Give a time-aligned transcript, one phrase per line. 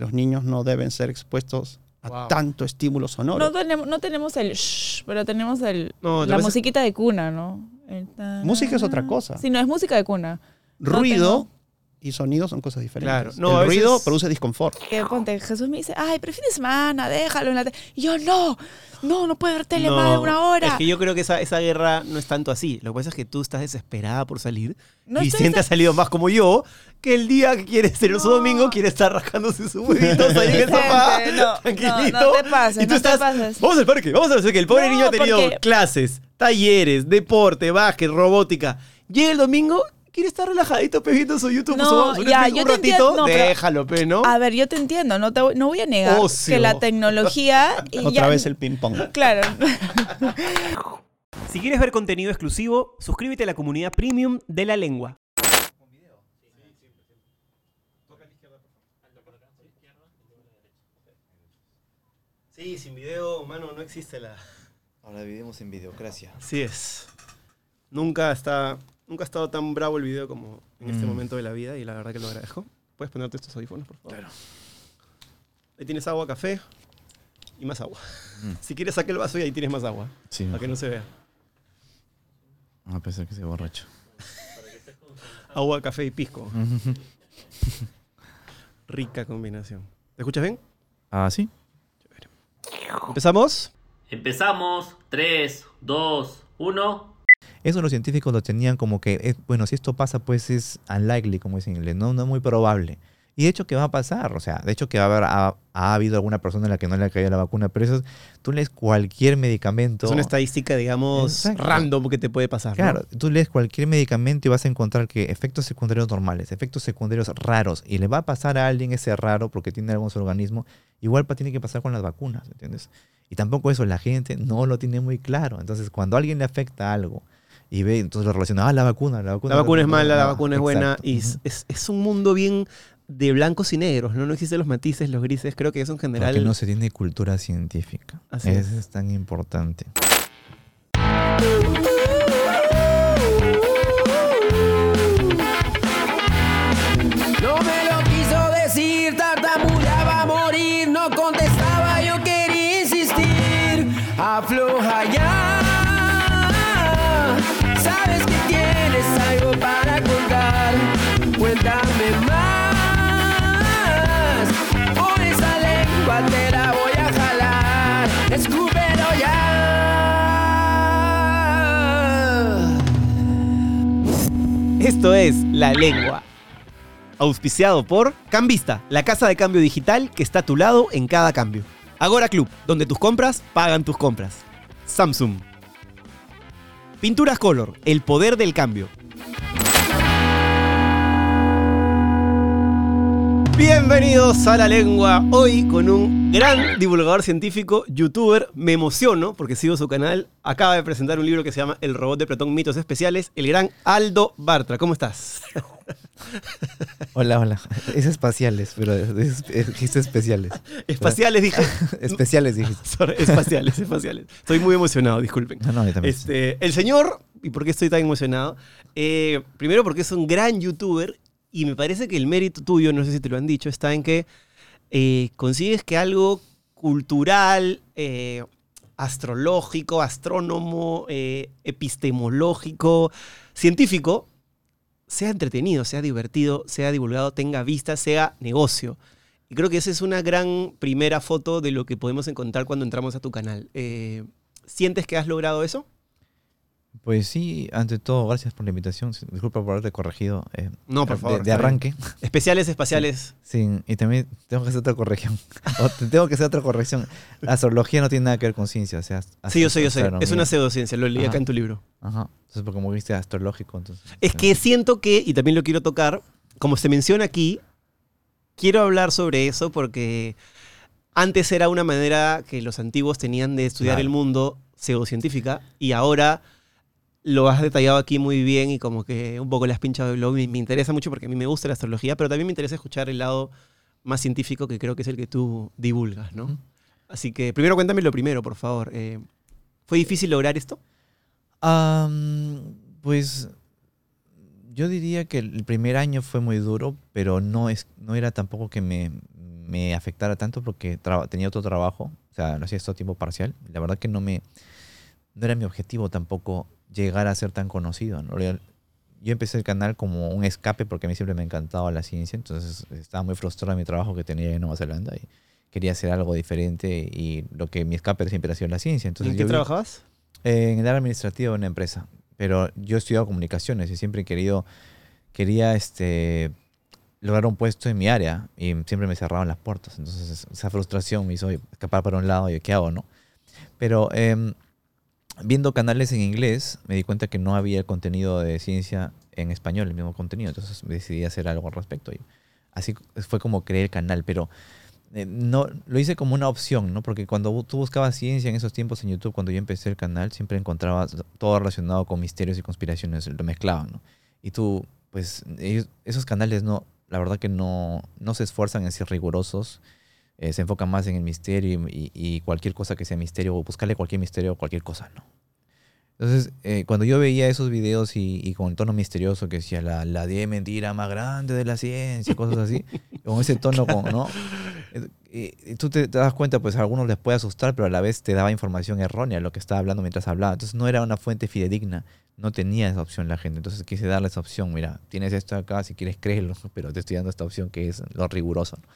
[0.00, 2.28] los niños no deben ser expuestos a Wow.
[2.28, 3.44] tanto estímulo sonoro.
[3.44, 7.68] No tenemos, no tenemos el shh, pero tenemos el, No, la musiquita de cuna, ¿no?
[7.88, 9.36] El ta- Música es otra cosa.
[9.36, 10.40] Sí, no, es música de cuna.
[10.78, 11.48] no ruido tengo-
[12.02, 13.12] y sonido son cosas diferentes.
[13.12, 13.30] Claro.
[13.36, 14.76] No, a el ruido veces- produce disconfort.
[14.88, 17.76] Que ponte, Jesús me dice, ay, pero fin de semana, déjalo en la tele.
[17.94, 18.56] Y yo, no,
[19.02, 20.66] no, no puedo ver tele No, más de una hora.
[20.68, 22.80] Es que yo creo que esa, esa guerra no es tanto así.
[22.82, 24.76] Lo que pasa es que tú estás desesperada por salir.
[25.06, 26.64] No y siempre ha salido más como yo,
[27.00, 28.36] que el día que quiere ser su No.
[28.36, 31.18] domingo, quiere estar rascándose su huevito ahí en el sofá,
[31.62, 32.20] tranquilito.
[32.20, 33.60] no te pases, y tú no te estás, pases.
[33.60, 36.20] vamos al parque, vamos a hacer que el pobre No, niño ha tenido porque- clases,
[36.36, 38.78] talleres, deporte, básquet, robótica.
[39.08, 39.82] Llega el domingo,
[40.20, 42.72] quiere estar relajadito, pe, viendo su YouTube, No, su, su ya, Netflix yo un te
[42.76, 44.22] ratito, entiendo, no, pero- déjalo, pe, ¿no?
[44.24, 46.54] A ver, yo te entiendo, no, te voy, no voy a negar Ocio.
[46.54, 47.70] que la tecnología...
[47.90, 49.10] y Otra ya- vez el ping-pong.
[49.12, 49.40] Claro.
[51.50, 55.16] Si quieres ver contenido exclusivo, suscríbete a la comunidad premium de la lengua.
[62.50, 64.36] Sí, sin video, mano, no existe la...
[65.02, 66.32] Ahora vivimos en videocracia.
[66.36, 67.06] Así es.
[67.90, 68.78] Nunca está,
[69.10, 71.08] nunca ha estado tan bravo el video como en este Mm.
[71.08, 72.64] momento de la vida y la verdad que lo agradezco.
[72.96, 74.16] ¿Puedes ponerte estos audífonos, por favor?
[74.18, 74.32] Claro.
[75.78, 76.60] Ahí tienes agua, café
[77.58, 77.98] y más agua.
[78.42, 78.52] Mm.
[78.60, 80.88] Si quieres, saque el vaso y ahí tienes más agua, Sí, para que no se
[80.88, 81.04] vea.
[82.86, 83.84] a pesar que se borracho.
[85.54, 86.50] Agua, café y pisco.
[88.88, 89.82] Rica combinación.
[90.16, 90.58] ¿Te escuchas bien?
[91.10, 91.48] ah, sí.
[93.08, 93.72] ¿Empezamos?
[94.08, 94.96] Empezamos.
[95.08, 97.09] 3, 2, 1.
[97.62, 101.38] Eso los científicos lo tenían como que, eh, bueno, si esto pasa, pues es unlikely,
[101.38, 102.98] como dicen en inglés, no, no es muy probable.
[103.36, 105.24] Y de hecho que va a pasar, o sea, de hecho que va a haber,
[105.24, 107.84] ha, ha habido alguna persona a la que no le ha caído la vacuna, pero
[107.84, 108.04] eso, es-
[108.42, 110.06] tú lees cualquier medicamento.
[110.06, 111.62] Es una estadística, digamos, Exacto.
[111.62, 112.72] random que te puede pasar.
[112.72, 112.76] ¿no?
[112.76, 117.28] Claro, tú lees cualquier medicamento y vas a encontrar que efectos secundarios normales, efectos secundarios
[117.28, 120.18] raros, y le va a pasar a alguien ese raro porque tiene algo en su
[120.18, 120.66] organismo,
[121.00, 122.90] igual tiene que pasar con las vacunas, ¿entiendes?
[123.30, 125.60] Y tampoco eso, la gente no lo tiene muy claro.
[125.60, 127.22] Entonces, cuando a alguien le afecta algo
[127.70, 129.54] y ve, entonces lo relaciona, ah, la vacuna, la vacuna.
[129.54, 130.80] La vacuna es mala, la ah, vacuna es buena.
[130.92, 131.08] exacto.
[131.08, 132.66] Y es, es- es un mundo bien
[133.08, 134.26] de blancos y negros, ¿no?
[134.26, 135.54] No existen los matices, los grises.
[135.56, 136.32] Creo que eso en general.
[136.34, 138.20] Porque no se tiene cultura científica.
[138.30, 139.86] Así Eso es tan importante.
[175.00, 176.22] Esto es La Lengua.
[177.16, 181.32] Auspiciado por Cambista, la casa de cambio digital que está a tu lado en cada
[181.32, 181.62] cambio.
[181.98, 184.40] Agora Club, donde tus compras pagan tus compras.
[184.84, 185.38] Samsung.
[187.00, 188.90] Pinturas Color, el poder del cambio.
[193.60, 199.76] Bienvenidos a La Lengua, hoy con un gran divulgador científico, youtuber, me emociono porque sigo
[199.76, 202.78] su canal, acaba de presentar un libro que se llama El robot de Platón, mitos
[202.78, 205.42] especiales, el gran Aldo Bartra, ¿cómo estás?
[207.12, 207.60] Hola, hola.
[207.94, 210.52] Es espaciales, pero dijiste especiales.
[210.86, 211.62] Espaciales, dije.
[212.00, 212.88] Especiales dijiste.
[212.96, 214.26] Sorry, espaciales, espaciales.
[214.38, 215.58] Estoy muy emocionado, disculpen.
[215.66, 216.14] No, no, yo también.
[216.14, 218.56] Este, el señor, ¿y por qué estoy tan emocionado?
[218.94, 221.18] Eh, primero porque es un gran youtuber
[221.52, 223.92] y me parece que el mérito tuyo, no sé si te lo han dicho, está
[223.94, 224.26] en que
[224.90, 226.40] eh, consigues que algo
[226.74, 228.44] cultural, eh,
[228.96, 233.10] astrológico, astrónomo, eh, epistemológico,
[233.54, 234.28] científico,
[235.06, 238.96] sea entretenido, sea divertido, sea divulgado, tenga vistas, sea negocio.
[239.48, 242.84] Y creo que esa es una gran primera foto de lo que podemos encontrar cuando
[242.84, 243.68] entramos a tu canal.
[244.66, 245.86] ¿Sientes que has logrado eso?
[247.02, 249.12] Pues sí, ante todo, gracias por la invitación.
[249.30, 250.44] Disculpa por haberte corregido.
[250.54, 251.54] eh, No, por de- favor, De, bien.
[251.54, 251.94] arranque.
[252.20, 253.34] Especiales espaciales.
[253.42, 255.38] Sí, y también tengo que hacer otra corrección.
[255.80, 257.06] O te- tengo que hacer otra corrección.
[257.40, 258.98] La astrología no tiene nada que ver con ciencia.
[258.98, 260.10] O sea, Sí, yo sé, yo sé.
[260.20, 261.28] Es una pseudociencia, lo leí Ajá.
[261.30, 261.82] acá en tu libro.
[262.00, 262.28] Ajá.
[262.40, 264.04] Entonces, porque como viste astrológico, entonces.
[264.20, 266.22] Es que siento que, y también lo quiero tocar,
[266.58, 267.60] como se menciona aquí,
[268.56, 270.36] quiero hablar sobre eso porque
[271.14, 274.02] antes era una manera que los antiguos tenían de estudiar Claro.
[274.02, 276.42] el mundo pseudocientífica y ahora
[277.22, 280.20] lo has detallado aquí muy bien y como que un poco le has pinchado el.
[280.20, 282.74] Me, me interesa mucho porque a mí me gusta la astrología, pero también me interesa
[282.74, 283.50] escuchar el lado
[284.02, 286.58] más científico que creo que es el que tú divulgas, ¿no?
[287.08, 288.90] Así que primero cuéntame lo primero, por favor.
[288.94, 289.18] Eh,
[289.86, 290.78] ¿Fue difícil lograr esto?
[293.02, 293.48] Pues
[294.72, 298.70] yo diría que el primer año fue muy duro, pero no, es, no era tampoco
[298.70, 299.10] que me,
[299.66, 303.54] me afectara tanto porque tenía otro trabajo, o sea, lo hacía esto a tiempo parcial.
[303.72, 304.42] La verdad que no me,
[305.34, 308.22] no era mi objetivo tampoco llegar a ser tan conocido.
[308.22, 308.38] ¿no?
[309.22, 312.36] Yo empecé el canal como un escape porque a mí siempre me encantaba la ciencia,
[312.36, 315.20] entonces estaba muy frustrado en mi trabajo que tenía en Nueva Zelanda y
[315.70, 319.08] quería hacer algo diferente y lo que mi escape siempre ha sido la ciencia.
[319.08, 320.02] Entonces ¿En qué vi- trabajabas?
[320.42, 322.06] en el área administrativa de una empresa,
[322.38, 324.64] pero yo he estudiado comunicaciones y siempre he querido,
[325.34, 326.50] quería este,
[327.20, 329.98] lograr un puesto en mi área y siempre me cerraban las puertas.
[329.98, 333.04] Entonces esa frustración me hizo escapar para un lado y ¿qué hago, no?
[333.78, 334.54] Pero em,
[335.44, 339.88] viendo canales en inglés me di cuenta que no había contenido de ciencia en español,
[339.88, 340.50] el mismo contenido.
[340.50, 342.12] Entonces decidí hacer algo al respecto.
[342.12, 342.20] Y
[342.72, 344.48] así fue como creé el canal, pero
[345.14, 347.02] eh, no lo hice como una opción, ¿no?
[347.02, 350.30] Porque cuando tú buscabas ciencia en esos tiempos en YouTube, cuando yo empecé el canal,
[350.32, 354.00] siempre encontrabas todo relacionado con misterios y conspiraciones, lo mezclaban, ¿no?
[354.42, 358.92] Y tú, pues, ellos- esos canales no, la verdad que no, no se esfuerzan en
[358.92, 359.80] ser rigurosos,
[360.40, 363.62] eh, se enfocan más en el misterio y, y- cualquier cosa que sea misterio, o
[363.62, 365.22] buscarle cualquier misterio o cualquier cosa, ¿no?
[366.18, 369.80] Entonces, eh, cuando yo veía esos videos y, y con el tono misterioso que decía
[369.80, 372.84] la, la 10 mentira más grande de la ciencia, cosas así,
[373.24, 374.26] con ese tono, con, ¿no?
[374.92, 377.86] Eh, Y, y tú te, te das cuenta, pues a algunos les puede asustar, pero
[377.86, 380.52] a la vez te daba información errónea lo que estaba hablando mientras hablaba.
[380.54, 382.04] Entonces no era una fuente fidedigna,
[382.36, 383.58] no tenía esa opción la gente.
[383.58, 387.16] Entonces quise darle esa opción, mira, tienes esto acá, si quieres créelo, pero te estoy
[387.16, 388.76] dando esta opción que es lo riguroso.
[388.82, 388.88] ¿no?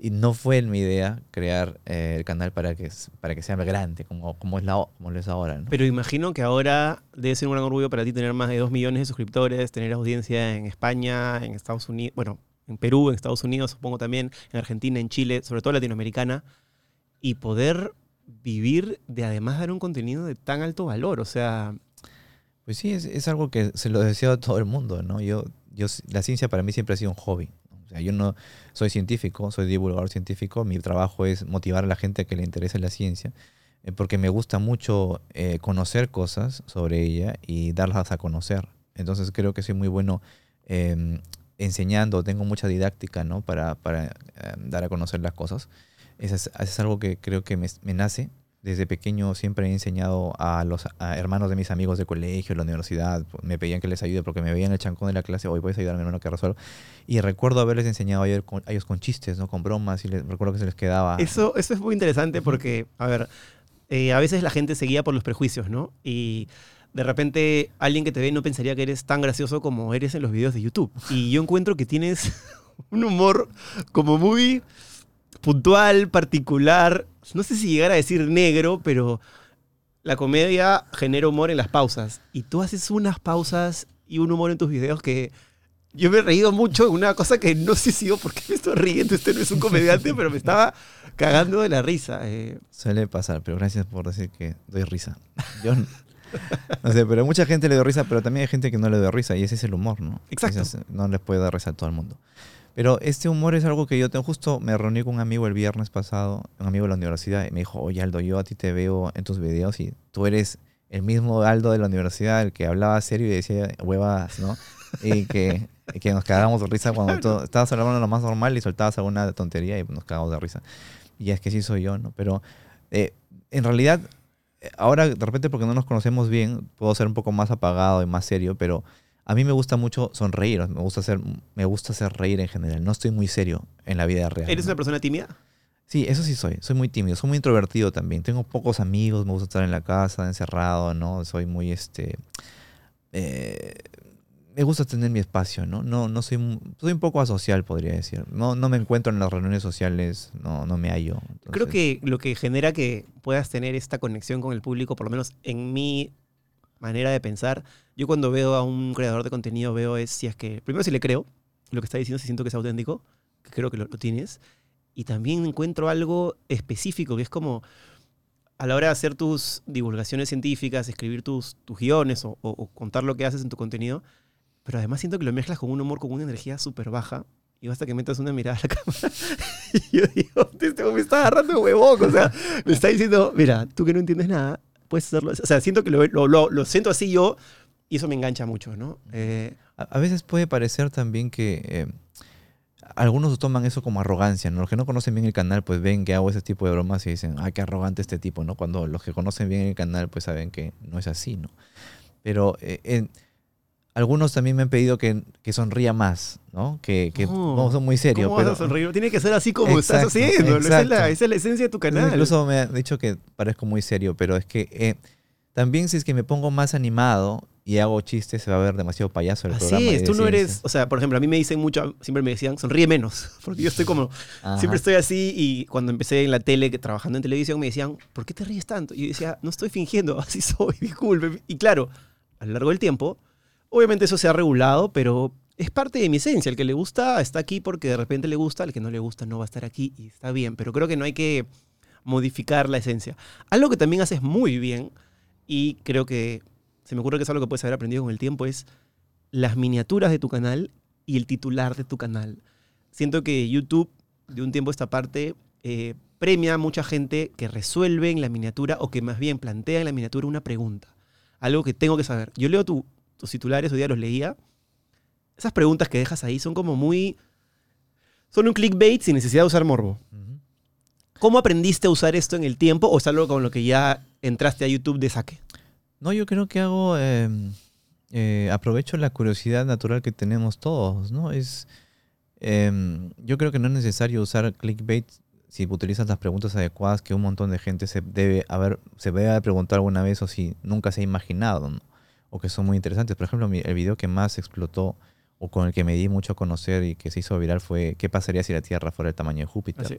[0.00, 2.88] Y no fue mi idea crear eh, el canal para que,
[3.20, 5.58] para que sea grande, como, como, es, la, como lo es ahora.
[5.58, 5.66] ¿no?
[5.68, 8.70] Pero imagino que ahora debe ser un gran orgullo para ti tener más de 2
[8.70, 13.42] millones de suscriptores, tener audiencia en España, en Estados Unidos, bueno, en Perú, en Estados
[13.42, 16.44] Unidos, supongo también, en Argentina, en Chile, sobre todo latinoamericana,
[17.20, 17.92] y poder
[18.26, 21.20] vivir de además dar un contenido de tan alto valor.
[21.20, 21.74] O sea,
[22.64, 25.20] Pues sí, es, es algo que se lo deseo a todo el mundo, ¿no?
[25.20, 27.50] Yo, yo, la ciencia para mí siempre ha sido un hobby.
[27.88, 28.36] O sea, yo no
[28.72, 30.64] soy científico, soy divulgador científico.
[30.64, 33.32] Mi trabajo es motivar a la gente a que le interese la ciencia,
[33.82, 38.68] eh, porque me gusta mucho eh, conocer cosas sobre ella y darlas a conocer.
[38.94, 40.20] Entonces creo que soy muy bueno
[40.66, 41.20] eh,
[41.58, 43.42] enseñando, tengo mucha didáctica, ¿no?
[43.42, 44.10] Para, para eh,
[44.58, 45.68] dar a conocer las cosas.
[46.18, 48.30] Eso es, eso es algo que creo que me nace.
[48.62, 52.56] Desde pequeño siempre he enseñado a los a hermanos de mis amigos de colegio, de
[52.56, 53.24] la universidad.
[53.30, 55.46] pues, Me pedían que les ayude porque me veían el chancón de la clase.
[55.46, 56.56] Hoy puedes ayudar a mi hermano que resuelvo.
[57.06, 59.46] Y recuerdo haberles enseñado a ellos con, a ellos con chistes, ¿no?
[59.46, 60.04] Con bromas.
[60.04, 61.16] Y les, recuerdo que se les quedaba.
[61.18, 63.28] eso, eso es muy interesante porque, a ver,
[63.90, 65.92] eh, a veces la gente se guía por los prejuicios, ¿no?
[66.02, 66.48] Y
[66.92, 70.22] de repente alguien que te ve no pensaría que eres tan gracioso como eres en
[70.22, 70.90] los videos de YouTube.
[71.10, 72.32] Y yo encuentro que tienes
[72.90, 73.48] un humor
[73.92, 74.62] como muy
[75.40, 77.06] puntual, particular.
[77.34, 79.20] No sé si llegar a decir negro, pero
[80.02, 82.20] la comedia genera humor en las pausas.
[82.32, 85.32] Y tú haces unas pausas y un humor en tus videos que
[85.92, 88.42] yo me he reído mucho en una cosa que no sé si yo por qué
[88.48, 89.14] me estoy riendo.
[89.14, 90.72] Este no es un comediante, pero me estaba
[91.16, 92.20] cagando de la risa.
[92.22, 95.18] Eh, Suele pasar, pero gracias por decir que doy risa.
[95.64, 98.88] Yo no, sé, pero mucha gente le doy risa, pero también hay gente que no
[98.90, 100.20] le doy risa y ese es el humor, ¿no?
[100.30, 100.60] Exacto.
[100.60, 102.16] Es- no les puede dar risa a todo el mundo.
[102.74, 104.22] Pero este humor es algo que yo tengo.
[104.22, 107.50] Justo me reuní con un amigo el viernes pasado, un amigo de la universidad, y
[107.50, 110.58] me dijo, oye Aldo, yo a ti te veo en tus videos y tú eres
[110.90, 114.56] el mismo Aldo de la universidad, el que hablaba serio y decía huevas, ¿no?
[115.02, 118.22] Y que, y que nos cagábamos de risa cuando tú estabas hablando de lo más
[118.22, 120.62] normal y soltabas alguna tontería y nos cagábamos de risa.
[121.18, 122.12] Y es que sí soy yo, ¿no?
[122.12, 122.42] Pero
[122.90, 123.12] eh,
[123.50, 124.00] en realidad,
[124.60, 128.02] eh, ahora de repente porque no nos conocemos bien, puedo ser un poco más apagado
[128.02, 128.84] y más serio, pero
[129.28, 131.20] a mí me gusta mucho sonreír, me gusta hacer,
[131.54, 132.82] me gusta hacer reír en general.
[132.82, 134.50] No estoy muy serio en la vida real.
[134.50, 134.70] ¿Eres ¿no?
[134.70, 135.28] una persona tímida?
[135.84, 136.56] Sí, eso sí soy.
[136.62, 138.22] Soy muy tímido, soy muy introvertido también.
[138.22, 141.26] Tengo pocos amigos, me gusta estar en la casa, encerrado, ¿no?
[141.26, 142.16] Soy muy, este...
[143.12, 143.74] eh,
[144.56, 145.82] me gusta tener mi espacio, ¿no?
[145.82, 148.24] No, no soy, soy un poco asocial, podría decir.
[148.32, 151.20] No, no me encuentro en las reuniones sociales, no, no me hallo.
[151.50, 155.10] Creo que lo que genera que puedas tener esta conexión con el público, por lo
[155.10, 156.12] menos en mi
[156.80, 157.62] manera de pensar,
[157.98, 160.90] yo cuando veo a un creador de contenido veo es si es que, primero si
[160.90, 161.26] le creo,
[161.70, 163.02] lo que está diciendo, si siento que es auténtico,
[163.42, 164.40] que creo que lo, lo tienes,
[164.94, 167.62] y también encuentro algo específico, que es como
[168.56, 172.66] a la hora de hacer tus divulgaciones científicas, escribir tus, tus guiones o, o- o
[172.68, 174.02] contar lo que haces en tu contenido,
[174.64, 177.24] pero además siento que lo mezclas con un humor, con una energía súper baja,
[177.60, 179.14] y basta que metas una mirada a la cámara
[179.90, 182.02] y yo digo, este hombre me está agarrando huevón.
[182.04, 182.32] O sea,
[182.64, 185.32] me está diciendo, mira, tú que no entiendes nada, puedes hacerlo.
[185.32, 187.36] O sea, siento que lo, lo, lo- lo siento así yo
[187.88, 188.98] y eso me engancha mucho, ¿no?
[189.12, 191.86] Eh, A, a veces puede parecer también que eh,
[192.96, 194.60] algunos toman eso como arrogancia, ¿no?
[194.60, 197.06] Los que no conocen bien el canal, pues ven que hago ese tipo de bromas
[197.06, 198.54] y dicen, ay, qué arrogante este tipo, ¿no?
[198.54, 201.48] Cuando los que conocen bien el canal, pues saben que no es así, ¿no?
[202.22, 203.10] Pero eh, en-
[203.94, 206.78] Algunos también me han pedido que, que sonría más, ¿no?
[206.82, 207.56] Que, que No.
[207.56, 208.26] no, son muy serios.
[208.28, 208.92] ¿Cómo pero vas a sonreír?
[208.92, 210.56] Tiene que ser así como estás Exacto, haciendo.
[210.58, 212.08] Esa es, la, esa es la esencia de tu canal.
[212.08, 214.94] Incluso me han dicho que parezco muy serio, pero es que eh,
[215.52, 218.76] también si es que me pongo más animado y hago chistes, se va a ver
[218.76, 219.90] demasiado payaso el Así programa.
[219.90, 220.60] es, de tú no eres, ciencia.
[220.64, 223.60] o sea, por ejemplo, a mí me dicen mucho, siempre me decían, sonríe menos, porque
[223.60, 224.08] yo estoy como,
[224.42, 224.56] Ajá.
[224.58, 228.24] siempre estoy así y cuando empecé en la tele, trabajando en televisión, me decían, ¿por
[228.24, 228.94] qué te ríes tanto?
[228.94, 231.42] Y yo decía, no estoy fingiendo, así soy, disculpe.
[231.46, 231.90] Y claro,
[232.38, 233.18] a lo largo del tiempo,
[233.68, 236.48] obviamente eso se ha regulado, pero es parte de mi esencia.
[236.48, 238.98] El que le gusta está aquí porque de repente le gusta, el que no le
[238.98, 241.44] gusta no va a estar aquí y está bien, pero creo que no hay que
[242.02, 243.14] modificar la esencia.
[243.50, 244.90] Algo que también haces muy bien
[245.46, 246.40] y creo que
[246.88, 248.66] se me ocurre que es algo que puedes haber aprendido con el tiempo es
[249.30, 250.70] las miniaturas de tu canal
[251.04, 252.42] y el titular de tu canal.
[252.92, 253.90] Siento que YouTube,
[254.26, 258.30] de un tiempo a esta parte, eh, premia a mucha gente que resuelve en la
[258.30, 260.88] miniatura o que más bien plantea en la miniatura una pregunta.
[261.40, 262.32] Algo que tengo que saber.
[262.36, 262.86] Yo leo tu-
[263.18, 264.34] tus titulares, hoy día los leía.
[265.36, 267.18] Esas preguntas que dejas ahí son como muy...
[268.30, 270.00] Son un clickbait sin necesidad de usar morbo.
[271.20, 274.06] ¿Cómo aprendiste a usar esto en el tiempo o es algo con lo que ya
[274.22, 275.40] entraste a YouTube de saque?
[276.00, 277.28] No, yo creo que hago, eh,
[278.10, 281.32] eh, aprovecho la curiosidad natural que tenemos todos, ¿no?
[281.32, 281.66] Es,
[282.40, 285.06] em, yo creo que no es necesario usar clickbait
[285.48, 289.30] si utilizas las preguntas adecuadas que un montón de gente se debe haber, se debe
[289.30, 291.80] haber preguntado alguna vez o si nunca se ha imaginado, ¿no?
[292.30, 293.16] O que son muy interesantes.
[293.16, 294.96] Por ejemplo, el video que más explotó
[295.38, 297.94] o con el que me di mucho a conocer y que se hizo viral fue
[297.96, 299.98] ¿qué pasaría si la Tierra fuera del tamaño de Júpiter?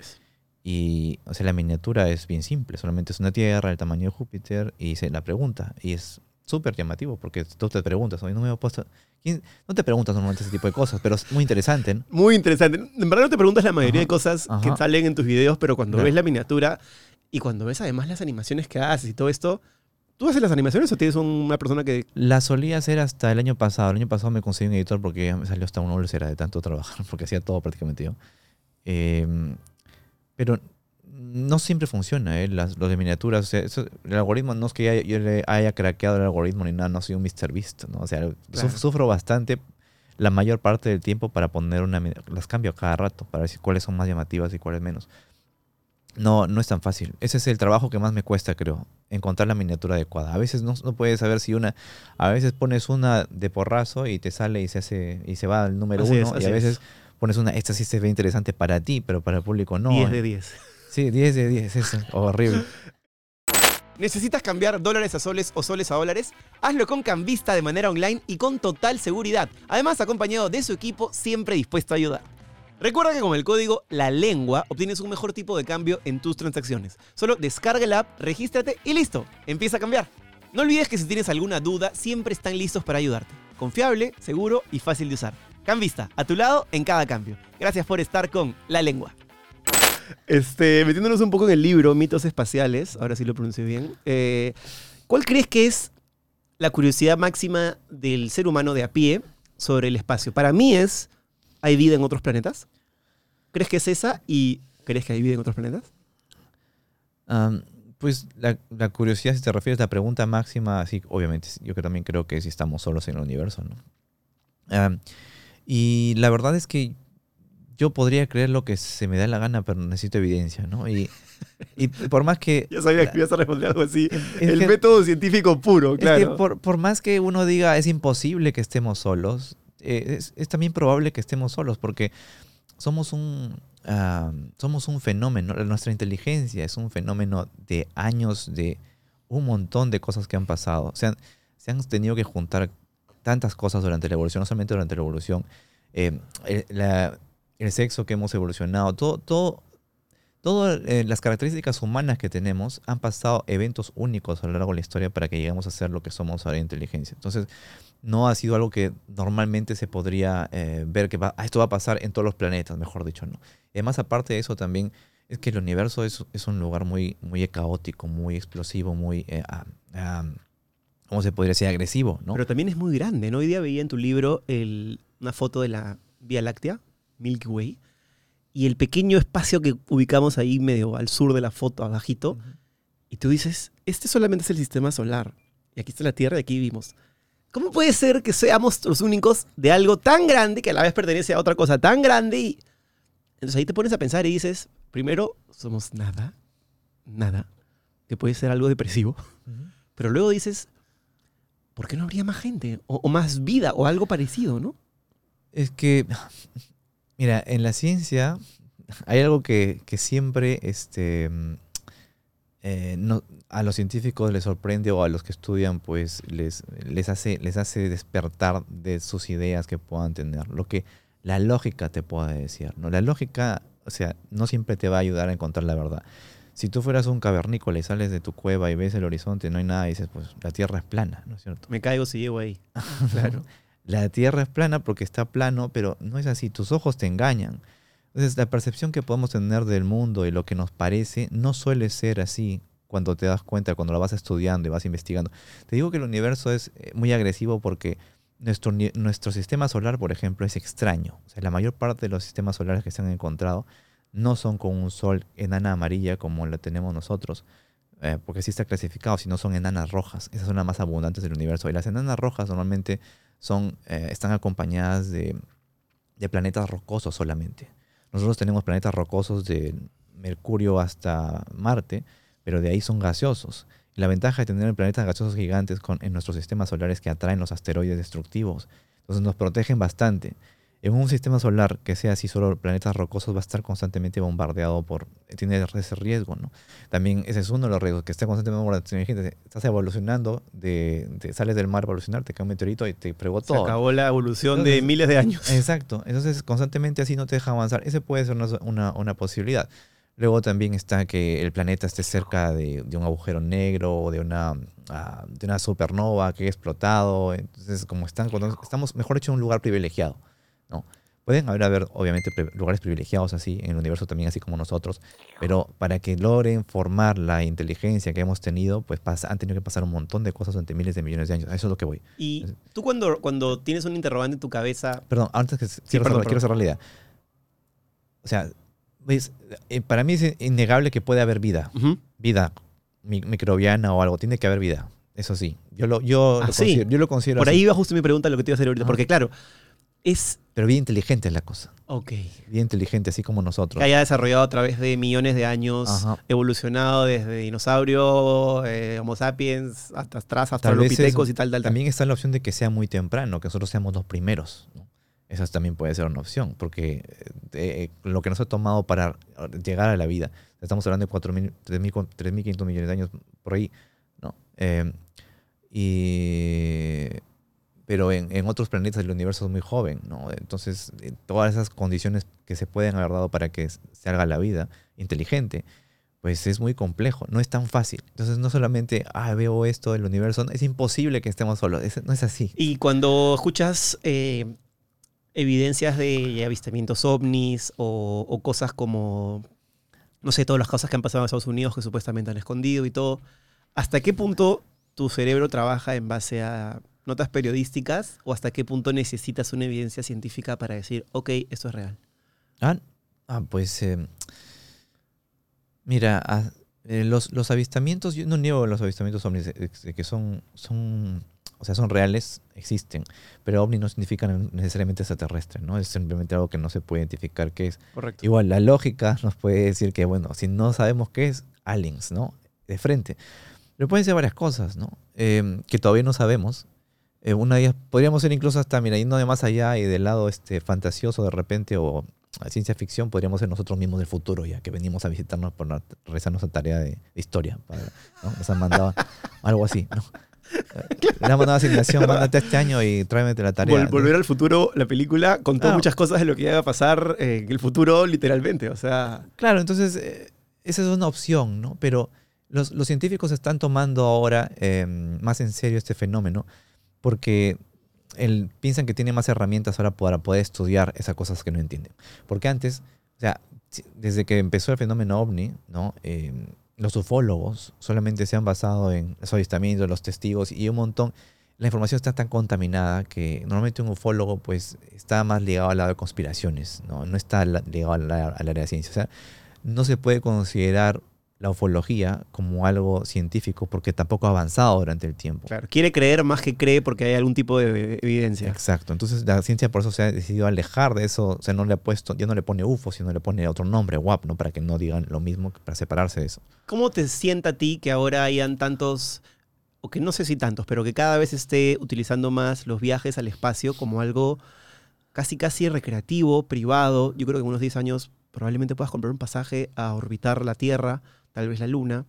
[0.63, 4.09] Y, o sea, la miniatura es bien simple, solamente es una tierra del tamaño de
[4.15, 5.73] Júpiter y se la pregunta.
[5.81, 8.85] Y es súper llamativo porque tú te preguntas, oye, no me he puesto...
[9.23, 12.03] ¿quién- No te preguntas normalmente ese tipo de cosas, pero es muy interesante, ¿no?
[12.09, 12.77] Muy interesante.
[12.97, 14.77] En verdad no te preguntas la mayoría Ajá, de cosas que ajá.
[14.77, 16.05] salen en tus videos, pero cuando Claro.
[16.05, 16.79] ves la miniatura
[17.31, 19.61] y cuando ves además las animaciones que haces y todo esto,
[20.17, 22.05] ¿tú haces las animaciones o tienes un- una persona que...
[22.15, 23.91] La solía hacer hasta el año pasado.
[23.91, 26.59] El año pasado me conseguí un editor porque me salió hasta una úlcera de tanto
[26.61, 28.15] trabajar, porque hacía todo prácticamente yo.
[28.85, 29.27] Eh,
[30.39, 30.57] pero
[31.11, 32.47] no siempre funciona, ¿eh?
[32.47, 33.41] Las, lo de miniaturas.
[33.43, 36.63] o sea, eso- el algoritmo no es que ya- yo le haya craqueado el algoritmo
[36.63, 37.51] ni nada, no soy un Mr.
[37.51, 37.99] Beast, ¿no?
[37.99, 38.69] O sea, suf- Claro.
[38.69, 39.59] sufro bastante
[40.17, 42.01] la mayor parte del tiempo para poner una...
[42.33, 45.09] Las cambio cada rato para ver si- cuáles son más llamativas y cuáles menos.
[46.15, 47.13] No, no es tan fácil.
[47.19, 48.87] Ese es el trabajo que más me cuesta, creo.
[49.09, 50.33] Encontrar la miniatura adecuada.
[50.33, 51.75] A veces no, no puedes saber si una.
[52.17, 55.65] A veces pones una de porrazo y te sale y se hace y se va
[55.65, 56.33] al número Así uno.
[56.39, 56.81] y a es.
[57.19, 57.51] Pones una.
[57.51, 59.91] Esta sí se ve interesante para ti, pero para el público no.
[59.91, 60.53] 10 de 10.
[60.89, 61.99] Sí, 10 de 10, eso.
[62.13, 62.63] Horrible.
[63.99, 66.31] ¿Necesitas cambiar dólares a soles o soles a dólares?
[66.61, 69.49] Hazlo con Cambista de manera online y con total seguridad.
[69.67, 72.21] Además, acompañado de su equipo siempre dispuesto a ayudar.
[72.79, 76.37] Recuerda que con el código La Lengua obtienes un mejor tipo de cambio en tus
[76.37, 76.97] transacciones.
[77.13, 79.25] Solo descarga la app, regístrate y listo.
[79.45, 80.07] Empieza a cambiar.
[80.53, 83.35] No olvides que si tienes alguna duda, siempre están listos para ayudarte.
[83.57, 85.48] Confiable, seguro y fácil de usar.
[85.69, 87.37] Cambista, a tu lado en cada cambio.
[87.59, 89.13] Gracias por estar con La Lengua.
[90.25, 93.93] Este, metiéndonos un poco en el libro Mitos Espaciales, ahora sí lo pronuncié bien.
[94.03, 94.53] eh,
[95.05, 95.91] ¿Cuál crees que es
[96.57, 99.21] la curiosidad máxima del ser humano de a pie
[99.57, 100.31] sobre el espacio?
[100.31, 101.11] Para mí es,
[101.61, 102.67] ¿hay vida en otros planetas?
[103.51, 105.83] ¿Crees que es esa y crees que hay vida en otros planetas?
[107.99, 111.83] Pues la, la curiosidad, si te refieres a la pregunta máxima, sí, obviamente, yo que
[111.83, 113.75] también creo que si estamos solos en el universo, ¿no?
[115.71, 116.95] Y la verdad es que
[117.77, 120.87] yo podría creer lo que se me da la gana, pero necesito evidencia, ¿no?
[120.87, 121.09] Y,
[121.77, 122.67] y por más que...
[122.71, 124.09] Ya sabía que ibas a responder algo así.
[124.41, 126.31] El que- método científico puro, Es claro.
[126.31, 130.49] que por, por más que uno diga es imposible que estemos solos, eh, es, es
[130.49, 132.11] también probable que estemos solos porque
[132.79, 138.79] somos un, ah, somos un fenómeno, nuestra inteligencia es un fenómeno de años, de
[139.27, 140.91] un montón de cosas que han pasado.
[140.95, 141.15] Se han,
[141.57, 142.71] se han tenido que juntar
[143.29, 145.45] tantas cosas durante la evolución, no solamente durante la evolución,
[145.93, 149.61] eh, el, sexo que hemos evolucionado, todo, todo,
[150.41, 154.77] todas eh, las características humanas que tenemos han pasado eventos únicos a lo largo de
[154.77, 157.13] la historia para que lleguemos a ser lo que somos ahora en inteligencia.
[157.13, 157.47] Entonces,
[158.01, 161.65] no ha sido algo que normalmente se podría eh, ver que va, ah, esto va
[161.65, 163.39] a pasar en todos los planetas, mejor dicho, ¿no?
[163.75, 164.91] Además, aparte de eso, también
[165.27, 169.27] es que el universo es, es un lugar muy, muy caótico, muy explosivo, muy,
[171.09, 171.67] ¿cómo se podría decir?
[171.67, 172.33] Agresivo, ¿no?
[172.33, 173.39] Pero también es muy grande, ¿no?
[173.39, 176.79] Hoy día veía en tu libro el- una foto de la Vía Láctea,
[177.17, 177.77] Milky Way,
[178.53, 182.41] y el pequeño espacio que ubicamos ahí medio al sur de la foto, abajito, Ujú.
[183.09, 185.33] y tú dices, este solamente es el sistema solar,
[185.75, 186.95] y aquí está la Tierra y aquí vivimos.
[187.51, 190.93] ¿Cómo puede ser que seamos los únicos de algo tan grande que a la vez
[190.93, 192.39] pertenece a otra cosa tan grande?
[192.39, 192.59] Y
[193.35, 196.35] entonces ahí te pones a pensar y dices, primero, somos nada,
[197.05, 197.47] nada,
[198.07, 199.15] que puede ser algo depresivo.
[199.47, 199.71] Ujú.
[199.95, 200.67] Pero luego dices,
[201.79, 202.81] ¿por qué no habría más gente?
[202.87, 204.75] O, más vida, o algo parecido, ¿no?
[205.53, 206.05] Es que,
[207.17, 208.37] mira, en la ciencia
[209.05, 211.29] hay algo que, que siempre este,
[212.63, 217.07] eh, no- a los científicos les sorprende o a los que estudian, pues les, les,
[217.07, 220.49] hace, les hace despertar de sus ideas que puedan tener.
[220.49, 220.83] Lo que
[221.23, 222.73] la lógica te pueda decir.
[222.75, 222.89] ¿no?
[222.89, 226.03] La lógica, o sea, no siempre te va a ayudar a encontrar la verdad.
[226.59, 229.59] Si tú fueras un cavernícola y sales de tu cueva y ves el horizonte, no
[229.59, 231.69] hay nada, y dices, pues la Tierra es plana, ¿no es cierto?
[231.69, 232.59] Me caigo si llego ahí.
[233.11, 233.45] Claro.
[233.85, 236.49] La Tierra es plana porque está plano, pero no es así.
[236.49, 237.61] Tus ojos te engañan.
[238.07, 241.89] Entonces, la percepción que podemos tener del mundo y lo que nos parece no suele
[241.89, 245.31] ser así cuando te das cuenta, cuando lo vas estudiando y vas investigando.
[245.65, 247.97] Te digo que el universo es eh, muy agresivo porque
[248.37, 251.21] nuestro, nuestro sistema solar, por ejemplo, es extraño.
[251.25, 253.65] O sea, la mayor parte de los sistemas solares que se han encontrado
[254.11, 257.45] no son con un sol enana amarilla como la tenemos nosotros,
[258.01, 260.29] eh, porque sí está clasificado, sino son enanas rojas.
[260.31, 261.69] Esas son las más abundantes del universo.
[261.69, 262.99] Y las enanas rojas normalmente
[263.39, 265.35] son, eh, están acompañadas de,
[266.29, 267.69] planetas rocosos solamente.
[268.11, 269.73] Nosotros tenemos planetas rocosos de
[270.13, 272.03] Mercurio hasta Marte,
[272.43, 273.67] pero de ahí son gaseosos.
[273.95, 277.51] La ventaja de tener planetas gaseosos gigantes en nuestro sistema solar es que atraen los
[277.51, 278.67] asteroides destructivos.
[279.01, 280.35] Entonces nos protegen bastante.
[280.81, 284.81] En un sistema solar que sea así solo planetas rocosos va a estar constantemente bombardeado
[284.83, 285.07] por...
[285.35, 286.53] Tiene ese riesgo, ¿no?
[286.89, 288.95] También ese es uno de los riesgos, que esté constantemente bombardeado.
[288.95, 292.93] Imagínate, Estás evolucionando, de, de- sales del mar a evolucionar, te cae un meteorito y
[292.93, 293.63] te fregó Se todo.
[293.65, 295.49] acabó la evolución de miles de años.
[295.51, 296.01] Exacto.
[296.05, 297.81] Entonces, constantemente así no te deja avanzar.
[297.85, 299.67] Ese puede ser una, una- una posibilidad.
[300.15, 304.21] Luego también está que el planeta esté cerca de, de un agujero negro o de
[304.21, 304.53] una,
[304.89, 307.33] ah, de una supernova que ha explotado.
[307.33, 308.29] Entonces, como están,
[308.63, 310.17] estamos, mejor dicho, en un lugar privilegiado.
[310.69, 310.85] ¿No?
[311.25, 314.99] Pueden haber, haber, obviamente, lugares privilegiados así, en el universo también, así como nosotros,
[315.39, 319.61] pero para que logren formar la inteligencia que hemos tenido, pues pasa- han tenido que
[319.61, 321.49] pasar un montón de cosas durante miles de millones de años.
[321.51, 322.01] A eso es lo que voy.
[322.17, 325.89] Y tú cuando, cuando tienes un interrogante en tu cabeza, Perdón, antes que quiero, perdón,
[325.89, 326.23] cerrar, perdón.
[326.25, 326.79] quiero cerrar la idea.
[328.23, 328.49] O sea,
[329.05, 329.31] ¿ves?
[329.69, 331.71] Eh, para mí es innegable que puede haber vida.
[332.17, 332.53] Vida
[333.03, 334.17] mi- microbiana o algo.
[334.17, 334.89] Tiene que haber vida.
[335.13, 335.57] Eso sí.
[335.71, 336.63] Yo lo, yo Ah, lo, sí.
[336.63, 337.55] considero, yo lo considero por así.
[337.57, 339.29] ahí iba justo mi pregunta, lo que te iba a hacer ahorita, porque claro,
[340.03, 340.39] es...
[340.53, 341.73] Pero bien inteligente es la cosa.
[341.85, 342.11] Ok.
[342.47, 343.79] Bien inteligente, así como nosotros.
[343.79, 346.23] Que haya desarrollado a través de millones de años, Ajá.
[346.27, 351.69] evolucionado desde dinosaurio, eh, Homo sapiens, hasta atrás, hasta los pitecos y tal, tal, tal.
[351.69, 354.67] También está la opción de que sea muy temprano, que nosotros seamos los primeros.
[354.75, 354.87] ¿no?
[355.29, 357.03] Esa también puede ser una opción, porque
[357.53, 359.15] eh, eh, lo que nos ha tomado para
[359.63, 363.09] llegar a la vida, estamos hablando de 4.000, 3.000, 3.500 millones de años
[363.43, 363.71] por ahí,
[364.23, 364.33] ¿no?
[364.57, 364.91] Eh,
[365.71, 367.09] y,
[367.89, 370.27] pero en, otros planetas el universo es muy joven, ¿no?
[370.37, 374.37] Entonces, eh, todas esas condiciones que se pueden haber dado para que se haga la
[374.37, 375.65] vida inteligente,
[376.21, 378.03] pues es muy complejo, no es tan fácil.
[378.09, 382.21] Entonces, no solamente, ah, veo esto del universo, es imposible que estemos solos, no es
[382.21, 382.51] así.
[382.55, 384.45] Y cuando escuchas eh,
[385.33, 389.43] evidencias de avistamientos ovnis o cosas como,
[390.21, 392.85] no sé, todas las cosas que han pasado en Estados Unidos que supuestamente han escondido
[392.85, 393.19] y todo,
[393.73, 398.93] ¿hasta qué punto tu cerebro trabaja en base a notas periodísticas o hasta qué punto
[398.93, 401.97] necesitas una evidencia científica para decir, ok, esto es real?
[402.61, 402.77] Ah,
[403.27, 404.07] ah, pues eh,
[405.85, 406.51] mira, ah,
[406.85, 411.23] eh, los, los avistamientos, yo no niego los avistamientos ovnis, eh, que son, son,
[411.57, 413.03] o sea, son reales, existen,
[413.43, 415.77] pero ovni no significa necesariamente extraterrestre, ¿no?
[415.77, 417.79] Es simplemente algo que no se puede identificar qué es.
[417.93, 418.25] Correcto.
[418.25, 422.33] Igual, la lógica nos puede decir que, bueno, si no sabemos qué es, aliens, ¿no?
[422.67, 423.17] De frente.
[423.77, 424.97] Pero pueden ser varias cosas, ¿no?
[425.15, 426.65] Eh, que todavía no sabemos.
[427.21, 430.03] Eh, una de ellas podríamos ser incluso hasta, mira, yendo de más allá y del
[430.05, 432.05] lado este, fantasioso de repente o
[432.49, 435.81] ciencia ficción, podríamos ser nosotros mismos del futuro, ya que venimos a visitarnos por la-
[436.05, 437.57] realizar nuestra tarea de, de historia.
[437.67, 437.81] para-
[438.23, 438.31] ¿no?
[438.37, 438.93] Nos han mandado
[439.43, 440.03] algo así, ¿no?
[440.53, 443.75] Eh, Le han mandado asignación, mándate este año y tráemete la tarea.
[443.83, 445.73] Vol- Volver al futuro, la película, contó Ah.
[445.73, 448.69] muchas cosas de lo que iba a pasar eh, en el futuro literalmente.
[448.69, 450.31] O sea, Claro, entonces eh,
[450.63, 451.75] esa es una opción, ¿no?
[451.79, 452.09] Pero
[452.47, 454.85] los, los científicos están tomando ahora eh,
[455.21, 456.45] más en serio este fenómeno
[457.01, 457.57] porque
[458.17, 461.91] el- piensan que tienen más herramientas ahora para poder estudiar esas cosas que no entienden.
[462.27, 462.81] Porque antes,
[463.17, 463.39] o sea,
[463.95, 465.93] desde que empezó el fenómeno ovni, ¿no?
[466.03, 466.33] Eh,
[466.77, 471.13] los ufólogos solamente se han basado en los avistamientos, los testigos y un montón.
[471.57, 475.89] La información está tan contaminada que normalmente un ufólogo pues está más ligado al lado
[475.89, 478.89] de conspiraciones, no, no está ligado al área de ciencia.
[478.91, 479.09] O sea,
[479.63, 481.01] no se puede considerar
[481.39, 485.47] la ufología como algo científico porque tampoco ha avanzado durante el tiempo.
[485.47, 488.49] claro, quiere creer más que cree porque hay algún tipo de evidencia.
[488.49, 488.91] Exacto.
[488.91, 491.37] Entonces la ciencia por eso se ha decidido alejar de eso.
[491.39, 493.63] O sea, no le ha puesto, ya no le pone UFO, sino le pone otro
[493.63, 494.35] nombre, WAP, ¿no?
[494.35, 496.41] Para que no digan lo mismo, para separarse de eso.
[496.65, 499.21] ¿Cómo te sienta a ti que ahora hayan tantos
[499.81, 503.17] o que no sé si tantos, pero que cada vez esté utilizando más los viajes
[503.17, 504.39] al espacio como algo
[505.13, 507.13] casi casi recreativo, privado.
[507.15, 510.55] Yo creo que en unos 10 años probablemente puedas comprar un pasaje a orbitar la
[510.55, 511.01] Tierra,
[511.39, 512.05] tal vez la Luna.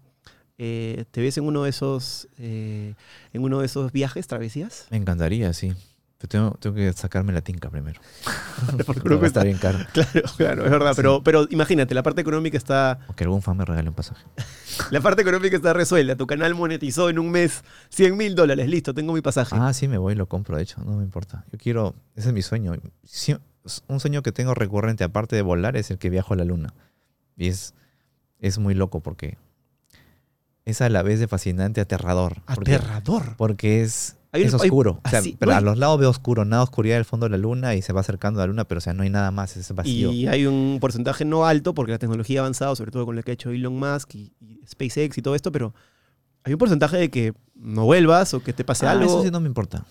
[0.59, 2.95] Eh, ¿Te ves en uno de esos eh,
[3.33, 4.88] en uno de esos viajes, travesías?
[4.90, 5.73] Me encantaría, sí.
[6.19, 8.01] Pero tengo, tengo que sacarme la tinca primero.
[8.87, 9.79] Porque está bien caro.
[9.93, 10.93] Claro, claro, es verdad.
[10.97, 12.99] Pero, pero imagínate, la parte económica está.
[13.07, 14.23] O que algún fan me regale un pasaje.
[14.90, 16.16] La parte económica está resuelta.
[16.16, 18.69] Tu canal monetizó en un mes 100 mil dólares.
[18.69, 19.55] Listo, tengo mi pasaje.
[19.59, 21.45] Ah, sí, me voy y lo compro, de hecho, no me importa.
[21.53, 22.75] Yo quiero, ese es mi sueño.
[23.88, 26.75] Un sueño que tengo recurrente, aparte de volar, es el que viajo a la luna.
[27.37, 27.75] Y es,
[28.40, 29.38] es muy loco porque
[30.64, 32.42] es a la vez de fascinante, aterrador.
[32.46, 33.35] Aterrador.
[33.37, 35.00] porque es, Hay oscuro.
[35.05, 37.31] o sea, así, pero no a los lados veo oscuro, nada oscuridad del fondo de
[37.31, 39.31] la luna y se va acercando a la luna, pero o sea, no hay nada
[39.31, 40.12] más, es vacío.
[40.12, 43.22] Y hay un porcentaje no alto porque la tecnología ha avanzado, sobre todo con lo
[43.22, 45.74] que ha hecho Elon Musk y, y SpaceX y todo esto, pero
[46.44, 49.05] hay un porcentaje de que no vuelvas o que te pase Ah, algo.
[49.07, 49.85] Eso sí no me importa.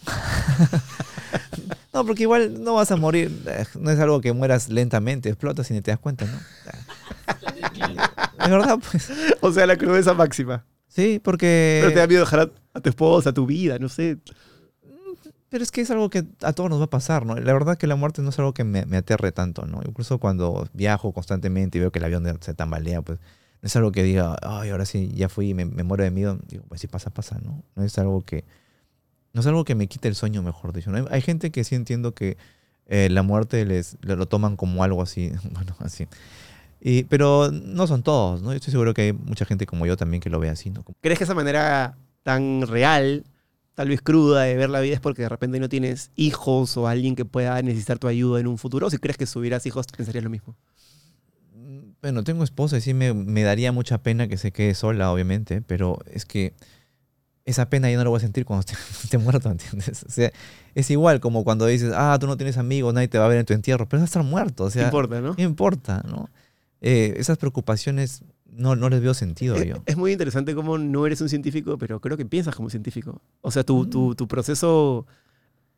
[1.93, 3.31] no, porque igual no vas a morir.
[3.47, 6.39] eh, No es algo que mueras lentamente, explotas y ni te das cuenta, ¿no?
[8.49, 9.11] Es verdad, pues.
[9.41, 10.65] O sea, la crudeza máxima.
[10.87, 11.79] Sí, porque.
[11.81, 14.17] Pero te da miedo dejar a, a tu esposa, a tu vida, no sé.
[15.49, 17.35] Pero es que es algo que a todos nos va a pasar, ¿no?
[17.35, 19.81] La verdad que la muerte no es algo que me, me aterre tanto, ¿no?
[19.83, 23.19] Incluso cuando viajo constantemente y veo que el avión se tambalea, pues
[23.61, 26.11] no es algo que diga, ay, ahora sí, ya fui y me, me muero de
[26.11, 26.39] miedo.
[26.47, 27.63] Digo, pues si pasa, pasa, ¿no?
[27.75, 28.45] No es algo que,
[29.33, 30.91] no es algo que me quite el sueño, mejor dicho.
[30.91, 30.97] ¿no?
[30.97, 32.37] Hay, hay gente que sí entiendo que
[32.85, 36.07] eh, la muerte les, lo toman como algo así, bueno, así.
[36.81, 38.51] Y, pero no son todos, ¿no?
[38.51, 40.83] Yo estoy seguro que hay mucha gente como yo también que lo ve así, ¿no?
[41.01, 43.25] ¿Crees que esa manera tan real,
[43.75, 46.87] tal vez cruda de ver la vida es porque de repente no tienes hijos o
[46.87, 48.87] alguien que pueda necesitar tu ayuda en un futuro?
[48.87, 50.55] O si crees que si tuvieras hijos pensarías lo mismo.
[52.01, 55.61] Bueno, tengo esposa y sí me, me daría mucha pena que se quede sola, obviamente,
[55.61, 56.53] pero es que
[57.45, 58.65] esa pena ya no la voy a sentir cuando
[59.03, 60.03] esté, muerto, ¿entiendes?
[60.07, 60.31] O sea,
[60.75, 63.39] es igual como cuando dices, ah, tú no tienes amigos, nadie te va a ver
[63.39, 65.35] en tu entierro, pero vas a estar muerto, o No sea, importa, ¿no?
[65.35, 66.29] ¿qué importa, no?
[66.81, 69.75] Eh, esas preocupaciones no, no les veo sentido Es, yo.
[69.85, 73.21] es muy interesante cómo no eres un científico, pero creo que piensas como científico.
[73.41, 75.05] O sea, tu, tu, tu proceso...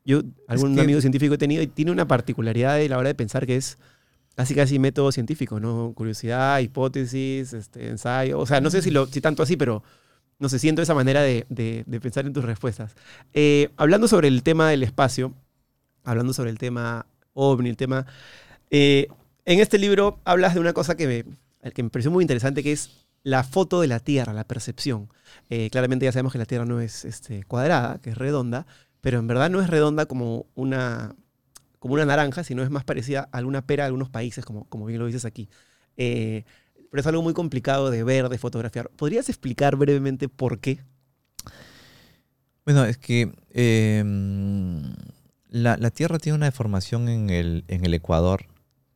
[0.03, 3.15] Yo algún que- amigo científico he tenido y tiene una particularidad a la hora de
[3.15, 3.77] pensar que es
[4.35, 5.93] casi casi método científico, ¿no?
[5.95, 8.39] Curiosidad, hipótesis, este, ensayo.
[8.39, 9.83] O sea, no sé si, lo, si tanto así, pero
[10.39, 12.95] no sé, siento esa manera de, de- de pensar en tus respuestas.
[13.33, 15.33] Eh, hablando sobre el tema del espacio,
[16.03, 18.07] hablando sobre el tema ovni, el tema...
[18.71, 19.07] eh,
[19.45, 22.71] en este libro hablas de una cosa que me, que me pareció muy interesante, que
[22.71, 22.89] es
[23.23, 25.10] la foto de la Tierra, la percepción.
[25.49, 28.65] Eh, claramente ya sabemos que la Tierra no es este, cuadrada, que es redonda,
[29.01, 31.15] pero en verdad no es redonda como una,
[31.80, 34.86] como una naranja, sino es más parecida a alguna pera de algunos países, como, como
[34.86, 35.49] bien lo dices aquí.
[35.97, 36.43] Eh,
[36.89, 38.89] pero es algo muy complicado de ver, de fotografiar.
[38.89, 40.80] ¿Podrías explicar brevemente por qué?
[42.65, 44.04] Bueno, es que eh,
[45.49, 48.45] la, la Tierra tiene una deformación en el, en el Ecuador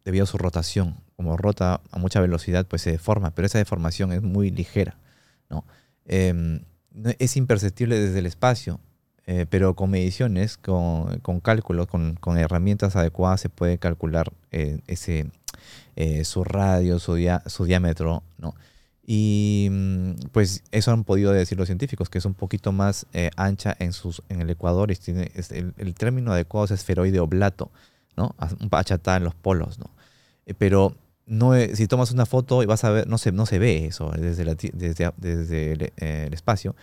[0.05, 0.95] debido a su rotación.
[1.17, 4.97] Como rota a mucha velocidad, pues se deforma, pero esa deformación es muy ligera.
[5.49, 5.65] ¿no?
[6.07, 6.61] No-
[7.19, 8.79] es imperceptible desde el espacio,
[9.27, 14.79] eh, pero con mediciones, con, con cálculos, con, con herramientas adecuadas se puede calcular eh,
[14.87, 15.31] ese,
[15.95, 18.55] eh, su radio, su, diámetro, ¿no?
[19.07, 23.75] Y mm, pues eso han podido decir los científicos, que es un poquito más ancha
[23.79, 24.91] en, sus, en el ecuador.
[24.91, 25.31] Y tiene,
[25.77, 27.71] el, término adecuado es esferoide oblato,
[28.15, 28.35] ¿no?
[28.59, 29.91] Un achatada en los polos, ¿no?
[30.45, 33.45] Eh, pero no, es- si tomas una foto y vas a ver, no se, no
[33.45, 36.75] se ve eso desde, la desde, desde el, eh, el espacio.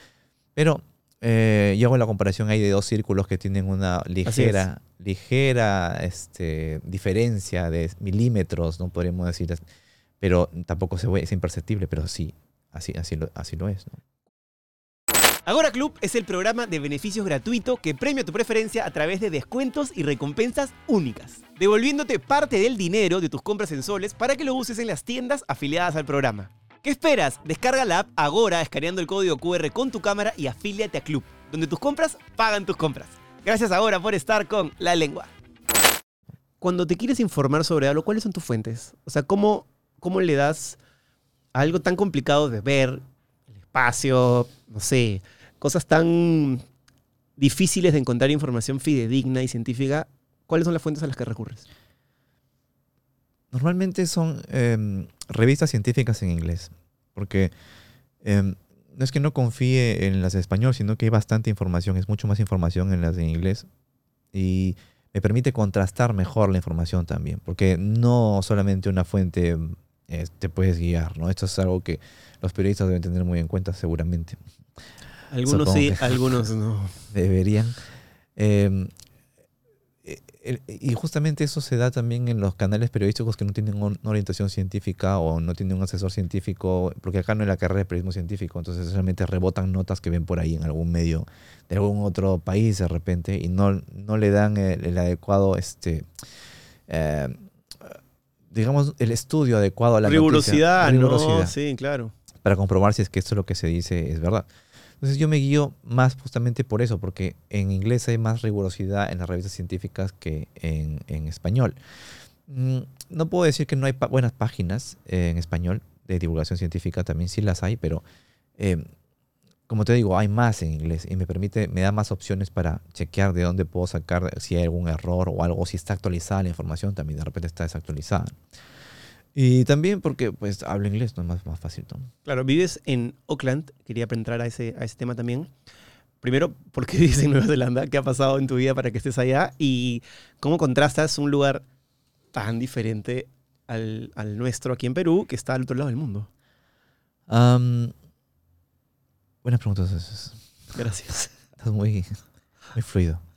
[0.55, 0.83] Pero
[1.21, 6.81] eh, yo hago la comparación ahí de dos círculos que tienen una ligera, ligera este,
[6.85, 9.55] diferencia de milímetros, no podríamos decir,
[10.19, 12.35] pero tampoco se ve, es imperceptible, pero sí,
[12.73, 13.87] así, así, lo, así lo es.
[13.87, 13.99] ¿no?
[15.45, 19.29] Agora Club es el programa de beneficios gratuito que premia tu preferencia a través de
[19.29, 24.45] descuentos y recompensas únicas, devolviéndote parte del dinero de tus compras en soles para que
[24.45, 26.53] lo uses en las tiendas afiliadas al programa.
[26.81, 27.41] ¿Qué esperas?
[27.45, 31.25] Descarga la app Agora escaneando el código QR con tu cámara y afíliate a Club,
[31.51, 33.09] donde tus compras pagan tus compras.
[33.45, 35.27] Gracias Agora por estar con La Lengua.
[36.61, 38.95] Cuando te quieres informar sobre algo, ¿cuáles son tus fuentes?
[39.05, 39.67] O sea, ¿cómo,
[39.99, 40.79] cómo le das
[41.53, 43.03] a algo tan complicado de ver,
[43.49, 45.23] el espacio, no sé,
[45.59, 46.61] cosas tan
[47.37, 50.09] difíciles de encontrar información fidedigna y científica,
[50.47, 51.67] ¿cuáles son las fuentes a las que recurres?
[53.51, 56.71] Normalmente son em, revistas científicas en inglés,
[57.15, 57.51] porque
[58.25, 58.55] em,
[58.97, 62.09] no es que no confíe en las de español, sino que hay bastante información, es
[62.09, 63.67] mucho más información en las de inglés
[64.33, 64.77] y
[65.13, 69.59] me permite contrastar mejor la información también, porque no solamente una fuente
[70.13, 71.31] eh, te puedes guiar, ¿no?
[71.31, 71.99] Esto es algo que
[72.41, 74.37] los periodistas deben tener muy en cuenta seguramente.
[75.31, 76.89] Algunos Supongo sí, algunos no.
[77.15, 77.67] deberían.
[78.37, 78.87] Eh,
[80.05, 83.97] eh, y justamente eso se da también en los canales periodísticos que no tienen un-
[84.03, 87.79] una orientación científica o no tienen un asesor científico, porque acá no es la carrera
[87.79, 91.25] de periodismo científico, entonces realmente rebotan notas que ven por ahí en algún medio
[91.69, 96.05] de algún otro país de repente y no, no le dan el, el adecuado, este,
[96.89, 97.29] eh,
[98.53, 101.01] digamos, el estudio adecuado a la Rigurosidad, noticia.
[101.01, 101.09] ¿no?
[101.19, 102.13] Rigurosidad Sí, claro.
[102.43, 104.47] para comprobar si es que esto es lo que se dice es verdad.
[104.95, 109.19] Entonces yo me guío más justamente por eso, porque en inglés hay más rigurosidad en
[109.19, 111.75] las revistas científicas que en, en español.
[112.47, 112.79] Mm,
[113.11, 117.29] No puedo decir que no hay buenas páginas eh, en español de divulgación científica, también
[117.29, 118.05] sí las hay, pero
[118.59, 118.85] eh,
[119.73, 122.83] como te digo, hay más en inglés y me permite, me da más opciones para
[122.93, 126.51] chequear de dónde puedo sacar si hay algún error o algo, si está actualizada la
[126.51, 128.27] información, también de repente está desactualizada.
[129.35, 131.87] Y también porque pues hablo inglés, no es más, más fácil.
[131.91, 132.01] ¿no?
[132.23, 133.71] Claro, vives en Auckland.
[133.87, 135.49] Quería entrar a ese, a ese tema también.
[136.21, 137.87] Primero, ¿por qué vives en Nueva Zelanda?
[137.87, 139.55] ¿Qué ha pasado en tu vida para que estés allá?
[139.57, 140.03] Y
[140.39, 141.63] cómo contrastas un lugar
[142.31, 143.27] tan diferente
[143.69, 146.29] al, al nuestro aquí en Perú, que está al otro lado del mundo.
[147.27, 147.95] Am,
[149.43, 149.91] buenas preguntas.
[149.93, 150.33] esas.
[150.77, 151.31] Gracias.
[151.57, 152.05] Estás muy,
[152.75, 153.21] muy fluido.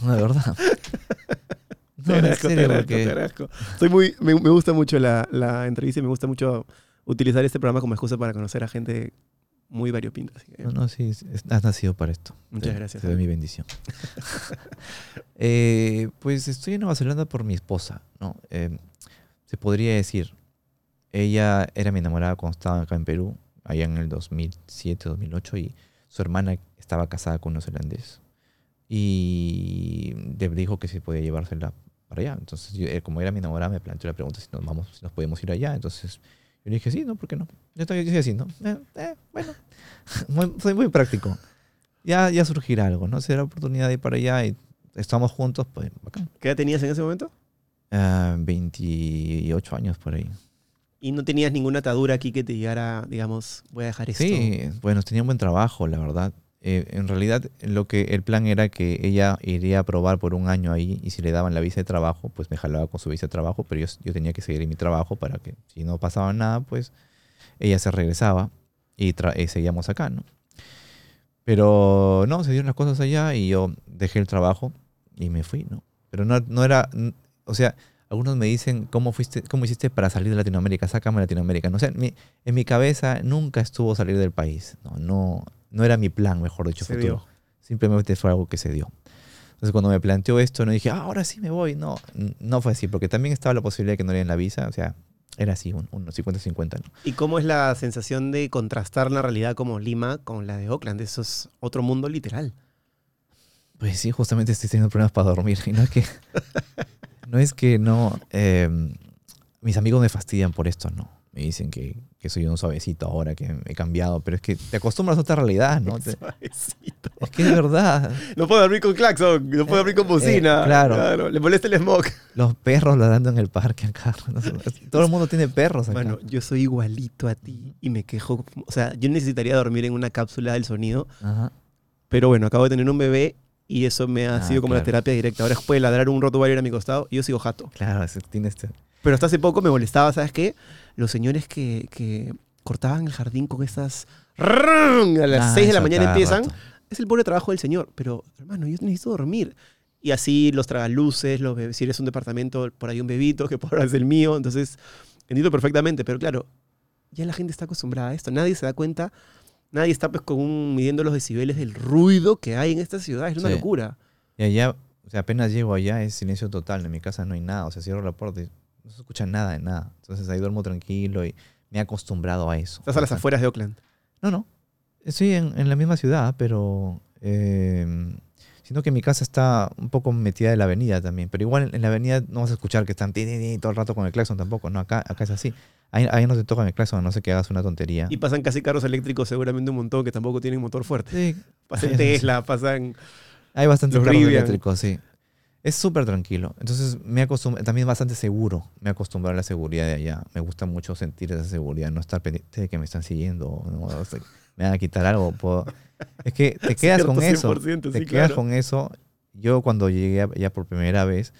[0.00, 0.56] No, de verdad.
[1.96, 3.50] No, Te serio, agradezco, porque te agradezco.
[3.80, 6.64] Soy muy, me, me gusta mucho la, la entrevista y me gusta mucho
[7.04, 9.12] utilizar este programa como excusa para conocer a gente
[9.68, 10.34] muy variopinta.
[10.36, 11.10] así que No, no, sí,
[11.50, 12.36] has nacido para esto.
[12.52, 13.66] Muchas Te- gracias, Te doy mi bendición.
[15.40, 18.36] Eh, pues estoy en Nueva Zelanda por mi esposa, ¿no?
[18.50, 18.76] Eh,
[19.46, 20.34] se podría decir,
[21.12, 23.36] ella era mi enamorada cuando estaba acá en Perú,
[23.68, 25.74] allá en el 2007, 2008, y
[26.08, 28.20] su hermana estaba casada con un neozelandés.
[28.88, 31.72] Y le dijo que si podía llevársela
[32.08, 32.36] para allá.
[32.38, 35.02] Entonces, yo, eh, como era mi enamorada, me planteó la pregunta si nos, vamos, si
[35.02, 35.74] nos podíamos ir allá.
[35.74, 36.16] Entonces,
[36.64, 37.14] yo le dije, sí, ¿no?
[37.16, 37.46] ¿Por qué no?
[37.74, 38.46] Yo soy así, ¿no?
[38.64, 39.52] Eh, eh, bueno,
[40.28, 41.36] muy- soy muy práctico.
[42.04, 43.20] Ya, ya surgirá algo, ¿no?
[43.20, 44.56] Será oportunidad de ir para allá y
[44.94, 46.30] estamos juntos, pues, bacán.
[46.40, 47.30] ¿Qué edad tenías en ese momento?
[47.90, 50.28] Ah, 28 años por ahí.
[51.00, 54.24] Y no tenías ninguna atadura aquí que te llegara, digamos, voy a dejar esto.
[54.24, 56.32] Sí, bueno, tenía un buen trabajo, la verdad.
[56.60, 60.48] Eh, en realidad, lo que el plan era que ella iría a probar por un
[60.48, 63.10] año ahí y si le daban la visa de trabajo, pues me jalaba con su
[63.10, 65.84] visa de trabajo, pero yo, yo tenía que seguir en mi trabajo para que si
[65.84, 66.92] no pasaba nada, pues
[67.60, 68.50] ella se regresaba
[68.96, 70.24] y, y seguíamos acá, ¿no?
[71.44, 74.72] Pero no, se dieron las cosas allá y yo dejé el trabajo
[75.16, 75.84] y me fui, ¿no?
[76.10, 76.90] Pero no, no era,
[77.44, 77.76] o sea,
[78.10, 80.88] algunos me dicen, ¿cómo, fuiste, ¿cómo hiciste para salir de Latinoamérica?
[80.88, 81.68] Sácame Latinoamérica.
[81.70, 84.76] No, sea, en mi, en mi cabeza nunca estuvo salir del país.
[84.84, 87.16] No, no, no era mi plan, mejor dicho, Se futuro.
[87.16, 87.26] dio.
[87.60, 88.90] Simplemente fue algo que se dio.
[89.52, 91.74] Entonces cuando me planteó esto, no dije, "Ah, ahora sí me voy.
[91.74, 91.96] No,
[92.38, 94.68] no fue así, porque también estaba la posibilidad de que no le den la visa.
[94.68, 94.94] O sea,
[95.36, 96.78] era así, un, un 50-50.
[96.82, 96.90] ¿no?
[97.04, 101.00] ¿Y cómo es la sensación de contrastar la realidad como Lima con la de Oakland?
[101.00, 102.54] Eso es otro mundo literal.
[103.78, 105.58] Pues sí, justamente estoy teniendo problemas para dormir.
[105.66, 106.04] Y no es que
[107.28, 107.38] no.
[107.38, 108.68] Es que no eh,
[109.60, 111.10] mis amigos me fastidian por esto, ¿no?
[111.32, 114.78] Me dicen que, que soy un suavecito ahora, que he cambiado, pero es que te
[114.78, 115.98] acostumbras a otra realidad, ¿no?
[116.00, 117.10] Suavecito.
[117.20, 118.10] es que es verdad.
[118.36, 120.62] No puedo dormir con claxon, no puedo dormir con bocina.
[120.62, 121.30] Eh, claro.
[121.30, 122.04] Le molesta el smog.
[122.34, 124.14] Los perros ladrando en el parque acá.
[124.90, 125.92] Todo el mundo tiene perros acá.
[125.92, 128.44] Bueno, yo soy igualito a ti y me quejo.
[128.66, 131.52] O sea, yo necesitaría dormir en una cápsula del sonido, Ajá.
[132.08, 133.36] pero bueno, acabo de tener un bebé
[133.68, 134.86] y eso me ha Ah, sido como la claro.
[134.86, 135.42] terapia directa.
[135.44, 137.70] Ahora puede ladrar un rottweiler a mi costado y yo sigo jato.
[137.74, 138.70] Claro, ese- tiene este.
[139.02, 140.56] Pero hasta hace poco me molestaba, ¿sabes qué?
[140.96, 142.32] Los señores que, que
[142.64, 144.06] cortaban el jardín con estas...
[144.38, 144.46] A
[145.26, 146.44] las Ah, 6 de la eso mañana empiezan.
[146.44, 146.54] rato.
[146.90, 147.90] Es el pobre trabajo del señor.
[147.94, 149.54] Pero, hermano, yo necesito dormir.
[150.00, 153.58] Y así los tragaluces, los bebés, si eres un departamento, por ahí un bebito, que
[153.58, 154.36] por ahora es el mío.
[154.36, 154.78] Entonces,
[155.28, 156.04] entiendo perfectamente.
[156.04, 156.46] Pero claro,
[157.10, 158.30] ya la gente está acostumbrada a esto.
[158.30, 159.12] Nadie se da cuenta.
[159.70, 163.28] Nadie está pues con un, midiendo los decibeles del ruido que hay en esta ciudad.
[163.28, 163.54] Es una Sí.
[163.54, 163.98] locura.
[164.36, 164.70] Y allá,
[165.06, 166.84] o sea, apenas llego allá es silencio total.
[166.84, 167.66] En mi casa no hay nada.
[167.66, 168.48] O sea, cierro la puerta y
[168.84, 169.92] no se escucha nada de nada.
[170.00, 171.34] Entonces ahí duermo tranquilo y
[171.70, 172.80] me he acostumbrado a eso.
[172.80, 173.76] Estás a las afueras de Oakland.
[174.22, 174.46] No, no.
[175.04, 177.00] Estoy en, en la misma ciudad, pero.
[177.20, 177.86] Eh,
[178.62, 181.28] sino que mi casa está un poco metida de la avenida también.
[181.30, 183.58] Pero igual en, en la avenida no vas a escuchar que están ti, ti, ti
[183.58, 184.68] todo el rato con el claxon tampoco.
[184.70, 185.54] No, acá, acá es así.
[185.90, 188.06] Ahí, ahí no te tocan el claxon, no sé que hagas una tontería.
[188.10, 191.10] Y pasan casi carros eléctricos seguramente un montón que tampoco tienen motor fuerte.
[191.12, 191.98] Sí, Pasan Eso.
[191.98, 192.94] Tesla, pasan...
[193.54, 194.34] hay bastantes Los carros Rivian.
[194.42, 194.98] eléctricos, sí.
[195.62, 196.54] Es súper tranquilo.
[196.60, 198.70] Entonces, me acostum- también bastante seguro.
[198.80, 200.22] Me acostumbrado a la seguridad de allá.
[200.34, 203.64] Me gusta mucho sentir esa seguridad, no estar pendiente de que me están siguiendo.
[203.70, 203.80] ¿no?
[203.82, 204.20] O sea,
[204.56, 205.32] me van a quitar algo.
[205.32, 205.66] puedo-
[206.24, 207.54] Es que te quedas con Cierto, eso.
[207.60, 208.34] 100%, te sí, quedas claro.
[208.36, 208.90] con eso.
[209.32, 211.32] Yo cuando llegué allá por primera vez,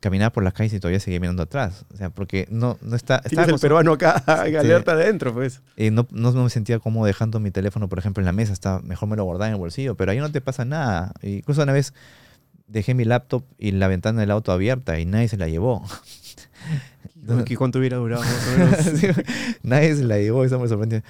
[0.00, 1.84] caminaba por las calles y todavía seguía mirando atrás.
[1.92, 3.20] O sea, porque no, no está...
[3.20, 4.56] Tienes el peruano acá Sí.
[4.56, 5.60] alerta adentro, pues.
[5.76, 8.52] eh, no, no me sentía cómodo dejando mi teléfono, por ejemplo, en la mesa.
[8.52, 11.12] Estaba, mejor me lo guardaba en el bolsillo, pero ahí no te pasa nada.
[11.22, 11.92] Incluso una vez
[12.66, 15.84] dejé mi laptop y la ventana del auto abierta y nadie se la llevó.
[17.40, 18.22] Aquí, ¿Cuánto hubiera durado?
[18.96, 19.06] Sí,
[19.62, 21.02] nadie se la llevó, eso me sorprendió.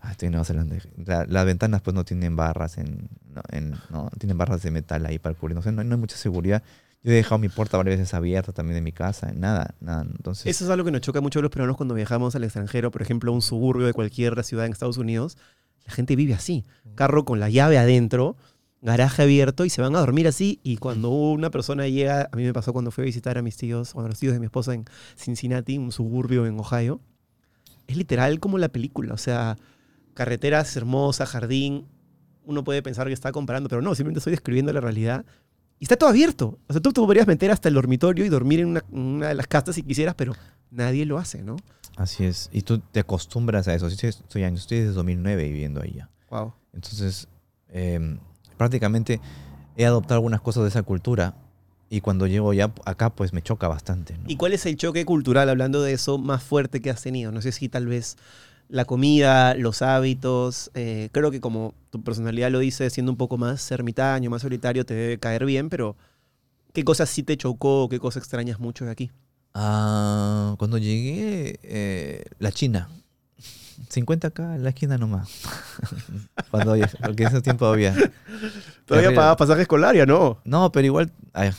[0.00, 0.76] Ah, estoy en Nueva Zelanda.
[1.04, 5.04] La- las ventanas pues no tienen barras en, no, en- no, tienen barras de metal
[5.06, 5.54] ahí para cubrir.
[5.56, 6.62] No, sé, no, no hay mucha seguridad.
[7.02, 9.32] Yo he dejado mi puerta varias veces abierta también de mi casa.
[9.32, 10.02] Nada, nada.
[10.02, 12.90] Entonces, Eso es algo que nos choca mucho a los peruanos cuando viajamos al extranjero,
[12.90, 15.38] por ejemplo, a un suburbio de cualquier ciudad en Estados Unidos.
[15.86, 16.64] La gente vive así.
[16.96, 18.36] Carro con la llave adentro,
[18.82, 20.60] garaje abierto y se van a dormir así.
[20.62, 23.56] Y cuando una persona llega, a mí me pasó cuando fui a visitar a mis
[23.56, 24.84] tíos, o a los tíos de mi esposa en
[25.16, 27.00] Cincinnati, un suburbio en Ohio,
[27.86, 29.14] es literal como la película.
[29.14, 29.56] O sea,
[30.14, 31.86] carreteras hermosas, jardín.
[32.44, 35.24] Uno puede pensar que está comparando, pero no, simplemente estoy describiendo la realidad.
[35.78, 36.58] Y está todo abierto.
[36.68, 39.34] O sea, tú te podrías meter hasta el dormitorio y dormir en una, una de
[39.34, 40.34] las casas si quisieras, pero
[40.70, 41.56] nadie lo hace, ¿no?
[41.98, 42.48] así es.
[42.52, 43.90] Y tú te acostumbras a eso.
[43.90, 46.08] Sí, Estoy, estoy, desde 2009 viviendo ahí ya.
[46.30, 46.52] Wow.
[46.72, 47.28] Entonces,
[47.70, 48.18] eh,
[48.56, 49.20] prácticamente
[49.76, 51.34] he adoptado algunas cosas de esa cultura.
[51.90, 54.16] Y cuando llego ya acá, pues me choca bastante.
[54.18, 54.24] ¿no?
[54.26, 57.32] ¿Y cuál es el choque cultural, hablando de eso, más fuerte que has tenido?
[57.32, 58.16] No sé si tal vez
[58.68, 60.70] la comida, los hábitos.
[60.74, 64.84] eh, creo que como tu personalidad lo dice, siendo un poco más ermitaño, más solitario,
[64.84, 65.96] te debe caer bien, pero
[66.72, 69.10] ¿qué cosas sí te chocó qué cosas extrañas mucho de aquí?
[69.54, 72.88] Ah, cuando llegué, eh, la China.
[73.90, 75.28] 50k en la esquina nomás.
[76.50, 77.94] cuando, porque en ese tiempo había.
[78.86, 80.38] Todavía pagabas pasaje escolar, ya no.
[80.44, 81.10] No, pero igual,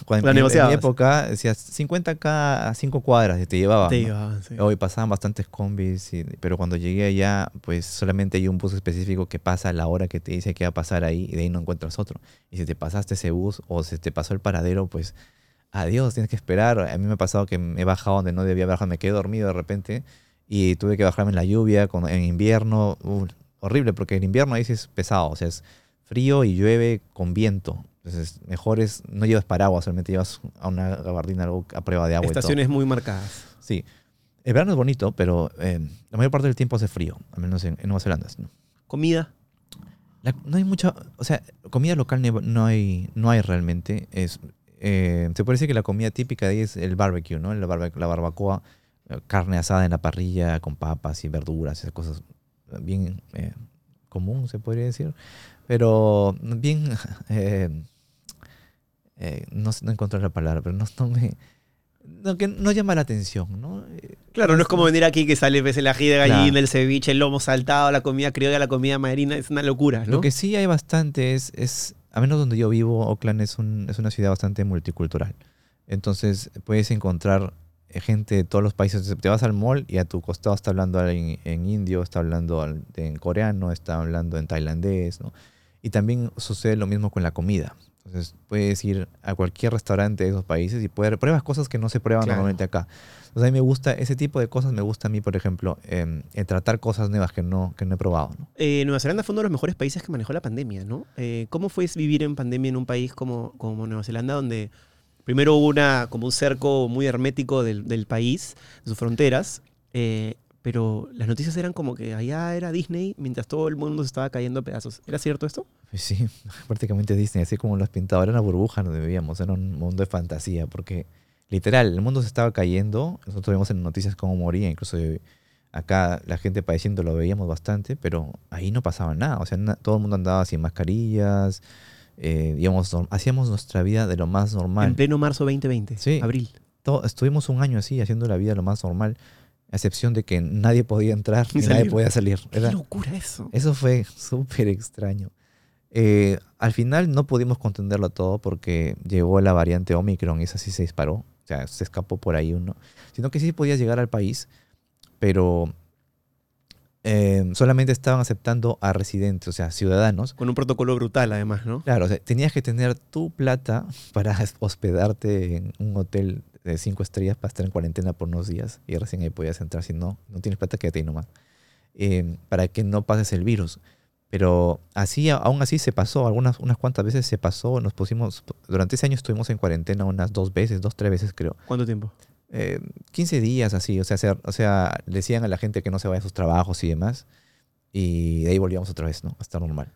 [0.05, 3.89] cuando, La en, mi- en mi época decías 50k a 5 cuadras y te llevaban.
[3.89, 4.07] Te ¿no?
[4.07, 4.55] llevaban, sí.
[4.59, 9.27] Hoy pasaban bastantes combis, y- pero cuando llegué allá, pues solamente hay un bus específico
[9.27, 11.41] que pasa a la hora que te dice que va a pasar ahí y de
[11.43, 12.19] ahí no encuentras otro.
[12.49, 15.13] Y si te pasaste ese bus o se te pasó el paradero, pues
[15.71, 16.79] adiós, tienes que esperar.
[16.79, 19.11] A mí me ha pasado que me he bajado donde no debía bajar, me quedé
[19.11, 20.03] dormido de repente
[20.49, 22.97] y tuve que bajarme en la lluvia, con- en invierno.
[23.03, 23.27] Uh,
[23.61, 25.63] horrible, porque el invierno ahí sí es pesado, o sea, es
[26.03, 27.85] frío y llueve con viento.
[28.03, 32.15] Entonces, mejor es, no llevas paraguas, solamente llevas a una gabardina algo a prueba de
[32.15, 32.25] agua.
[32.25, 32.39] y todo.
[32.39, 33.45] Estaciones muy marcadas.
[33.59, 33.85] Sí.
[34.45, 37.63] El verano es bonito, pero eh, la mayor parte del tiempo hace frío, al menos
[37.65, 38.27] en, en Nueva Zelanda.
[38.37, 38.49] ¿no?
[38.87, 39.31] Comida.
[40.23, 44.07] La- no hay mucha, o sea, comida local no hay, no hay realmente.
[44.11, 44.39] Es,
[44.79, 47.53] eh, se puede decir que la comida típica de ahí es el barbecue, ¿no?
[47.53, 48.63] La, barba- la barbacoa,
[49.27, 52.21] carne asada en la parrilla con papas y verduras, esas cosas
[52.81, 53.53] bien eh,
[54.09, 55.13] común, se podría decir.
[55.67, 56.89] Pero bien,
[57.29, 57.69] eh,
[59.17, 61.33] eh, no, no encontré la palabra, pero no, no me...
[62.23, 63.85] No, que no llama la atención, ¿no?
[64.33, 66.57] Claro, no es como venir aquí que sale ves, el ají de gallina, Claro.
[66.59, 69.35] el ceviche, el lomo saltado, la comida criolla, la comida marina.
[69.37, 70.13] Es una locura, ¿no?
[70.13, 73.87] Lo que sí hay bastante es, es a menos donde yo vivo, Oakland es, un-
[73.89, 75.35] es una ciudad bastante multicultural.
[75.85, 77.53] Entonces puedes encontrar
[77.93, 79.15] gente de todos los países.
[79.19, 82.65] Te vas al mall y a tu costado está hablando alguien en indio, está hablando
[82.95, 85.33] en coreano, está hablando en tailandés, ¿no?
[85.81, 87.75] Y también sucede lo mismo con la comida.
[88.05, 91.89] Entonces puedes ir a cualquier restaurante de esos países y puedes, pruebas cosas que no
[91.89, 92.37] se prueban Claro.
[92.37, 92.87] normalmente acá.
[93.27, 95.77] Entonces a mí me gusta, ese tipo de cosas me gusta a mí, por ejemplo,
[95.83, 98.47] em, en tratar cosas nuevas que no, que no he probado, ¿no?
[98.55, 101.05] Eh, Nueva Zelanda fue uno de los mejores países que manejó la pandemia, ¿no?
[101.17, 104.71] Eh, ¿Cómo fue vivir en pandemia en un país como, como Nueva Zelanda, donde
[105.23, 109.61] primero hubo una, como un cerco muy hermético del, país, de sus fronteras,
[109.93, 114.07] eh, pero las noticias eran como que allá era Disney mientras todo el mundo se
[114.07, 115.01] estaba cayendo a pedazos.
[115.07, 115.65] ¿Era cierto esto?
[115.89, 116.27] Pues sí,
[116.67, 120.03] prácticamente Disney, así como lo has pintado, era una burbuja donde vivíamos, era un mundo
[120.03, 121.05] de fantasía, porque
[121.49, 124.97] literal, el mundo se estaba cayendo, nosotros vimos en noticias cómo moría, incluso
[125.71, 129.95] acá la gente padeciendo lo veíamos bastante, pero ahí no pasaba nada, o sea, todo
[129.95, 131.61] el mundo andaba sin mascarillas,
[132.19, 134.89] eh, norm- hacíamos nuestra vida de lo más normal.
[134.89, 136.19] En pleno marzo 2020, Sí.
[136.21, 136.49] abril.
[136.83, 139.17] Todo- estuvimos un año así, haciendo la vida lo más normal,
[139.71, 142.39] a excepción de que nadie podía entrar ni nadie podía salir.
[142.51, 143.49] ¡Qué locura eso!
[143.51, 145.29] eso fue súper extraño.
[145.91, 150.71] Eh, al final no pudimos contenderlo todo porque llegó la variante Omicron y esa sí
[150.71, 151.13] se disparó.
[151.13, 152.75] O sea, se escapó por ahí uno.
[153.13, 154.47] Sino que sí podía llegar al país,
[155.17, 155.73] pero
[157.03, 160.33] eh, solamente estaban aceptando a residentes, o sea, ciudadanos.
[160.33, 161.81] Con un protocolo brutal, además, ¿no?
[161.81, 167.03] Claro, o sea, tenías que tener tu plata para hospedarte en un hotel de cinco
[167.03, 169.83] estrellas para estar en cuarentena por unos días y recién ahí podías entrar.
[169.83, 171.27] Si no, no tienes plata, quédate ahí nomás.
[171.95, 173.79] Eh, para que no pases el virus.
[174.29, 178.95] Pero así, aún así se pasó, algunas unas cuantas veces se pasó, nos pusimos, durante
[178.95, 181.55] ese año estuvimos en cuarentena unas dos veces, dos, tres veces creo.
[181.65, 182.11] ¿Cuánto tiempo?
[182.51, 182.79] Eh,
[183.11, 186.07] 15 días así, o sea, se- o sea, decían a la gente que no se
[186.07, 187.27] vaya a sus trabajos y demás.
[187.91, 189.35] Y de ahí volvíamos otra vez, ¿no?
[189.39, 189.93] A estar normal.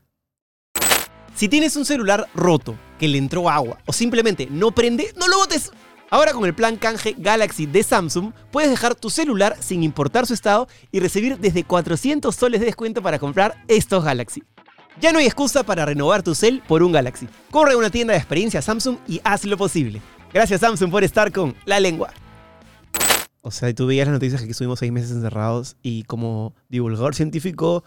[1.36, 5.38] Si tienes un celular roto, que le entró agua, o simplemente no prende, no lo
[5.38, 5.72] botes.
[6.12, 10.36] Ahora con el plan canje Galaxy de Samsung, puedes dejar tu celular sin importar su
[10.36, 14.43] estado y recibir desde 400 soles de descuento para comprar estos Galaxy.
[15.01, 17.28] Ya no hay excusa para renovar tu cel por un Galaxy.
[17.49, 20.01] Corre a una tienda de experiencia Samsung y haz lo posible.
[20.32, 22.14] Gracias Samsung por estar con La Lengua.
[23.45, 27.83] O sea, tú veías las noticias que estuvimos seis meses encerrados y como divulgador científico,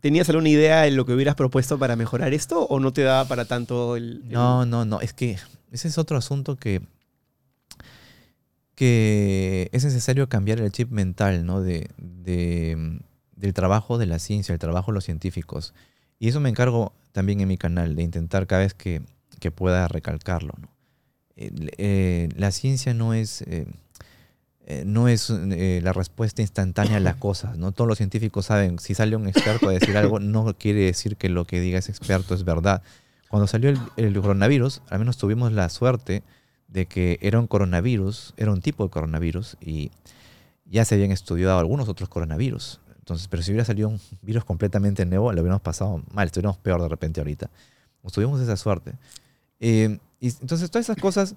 [0.00, 3.28] ¿tenías alguna idea de lo que hubieras propuesto para mejorar esto o no te daba
[3.28, 4.28] para tanto el...
[4.28, 5.00] No, no, no.
[5.00, 5.38] Es que
[5.70, 6.82] ese es otro asunto que,
[8.74, 11.60] que es necesario cambiar el chip mental, ¿no?
[11.60, 12.98] De, de,
[13.36, 15.74] del trabajo de la ciencia, el trabajo de los científicos.
[16.18, 19.00] Y eso me encargo también en mi canal, de intentar cada vez que,
[19.38, 20.68] que pueda recalcarlo, ¿no?
[21.36, 23.42] Eh, la ciencia no es...
[23.42, 23.66] eh,
[24.66, 27.72] eh, no es eh, la respuesta instantánea a las cosas, ¿no?
[27.72, 31.28] Todos los científicos saben, si sale un experto a decir algo, no quiere decir que
[31.28, 32.82] lo que diga ese experto es verdad.
[33.28, 36.22] Cuando salió el, el coronavirus, al menos tuvimos la suerte
[36.68, 39.90] de que era un coronavirus, era un tipo de coronavirus y
[40.64, 42.80] ya se habían estudiado algunos otros coronavirus.
[42.98, 46.80] Entonces, pero si hubiera salido un virus completamente nuevo, lo hubiéramos pasado mal, estuviéramos peor
[46.80, 47.50] de repente ahorita.
[48.12, 48.92] Tuvimos esa suerte.
[49.58, 51.34] Eh, y entonces, todas esas cosas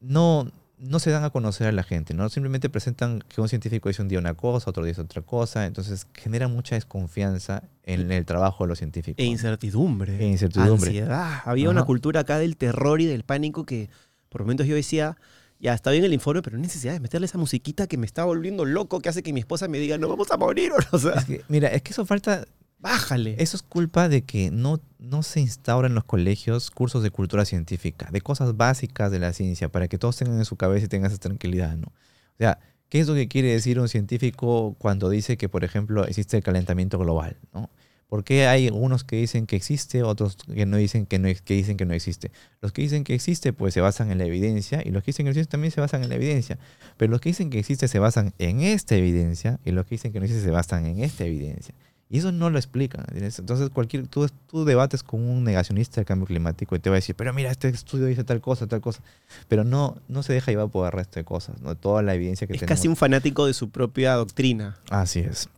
[0.00, 0.50] no,
[0.80, 2.28] no se dan a conocer a la gente, ¿no?
[2.28, 5.66] Simplemente presentan que un científico dice un día una cosa, otro día dice otra cosa,
[5.66, 9.22] entonces genera mucha desconfianza en el trabajo de los científicos.
[9.22, 10.18] E incertidumbre.
[10.18, 10.90] E incertidumbre.
[10.90, 11.42] Ansiedad.
[11.44, 13.88] Había una cultura acá del terror y del pánico que
[14.28, 15.16] por momentos yo decía,
[15.60, 18.24] ya está bien el informe, pero no necesidad de meterle esa musiquita que me está
[18.24, 20.72] volviendo loco, que hace que mi esposa me diga, no vamos a morir.
[20.92, 22.46] O sea, Es que, mira, es que eso falta,
[22.78, 23.36] bájale.
[23.38, 27.44] eso es culpa de que no, no se instauran en los colegios cursos de cultura
[27.44, 30.88] científica, de cosas básicas de la ciencia, para que todos tengan en su cabeza y
[30.88, 31.88] tengan esa tranquilidad, ¿no?
[31.88, 32.58] O sea,
[32.88, 36.42] ¿qué es lo que quiere decir un científico cuando dice que, por ejemplo, existe el
[36.42, 37.70] calentamiento global, ¿no?
[38.08, 41.54] ¿Por qué hay unos que dicen que existe, otros que no dicen que no, que
[41.54, 42.32] dicen que no existe?
[42.62, 45.24] Los que dicen que existe, pues se basan en la evidencia, y los que dicen
[45.24, 46.58] que no existe también se basan en la evidencia.
[46.96, 50.12] Pero los que dicen que existe se basan en esta evidencia, y los que dicen
[50.12, 51.74] que no existe se basan en esta evidencia.
[52.10, 53.04] Y eso no lo explican.
[53.14, 56.98] Entonces, cualquier, tú, tú debates con un negacionista del cambio climático y te va a
[56.98, 59.02] decir, pero mira, este estudio dice tal cosa, tal cosa.
[59.48, 61.74] Pero no, no se deja llevar por el resto de cosas, ¿no?
[61.74, 62.78] Toda la evidencia que Es tenemos.
[62.78, 64.78] casi un fanático de su propia doctrina.
[64.88, 65.50] Así es.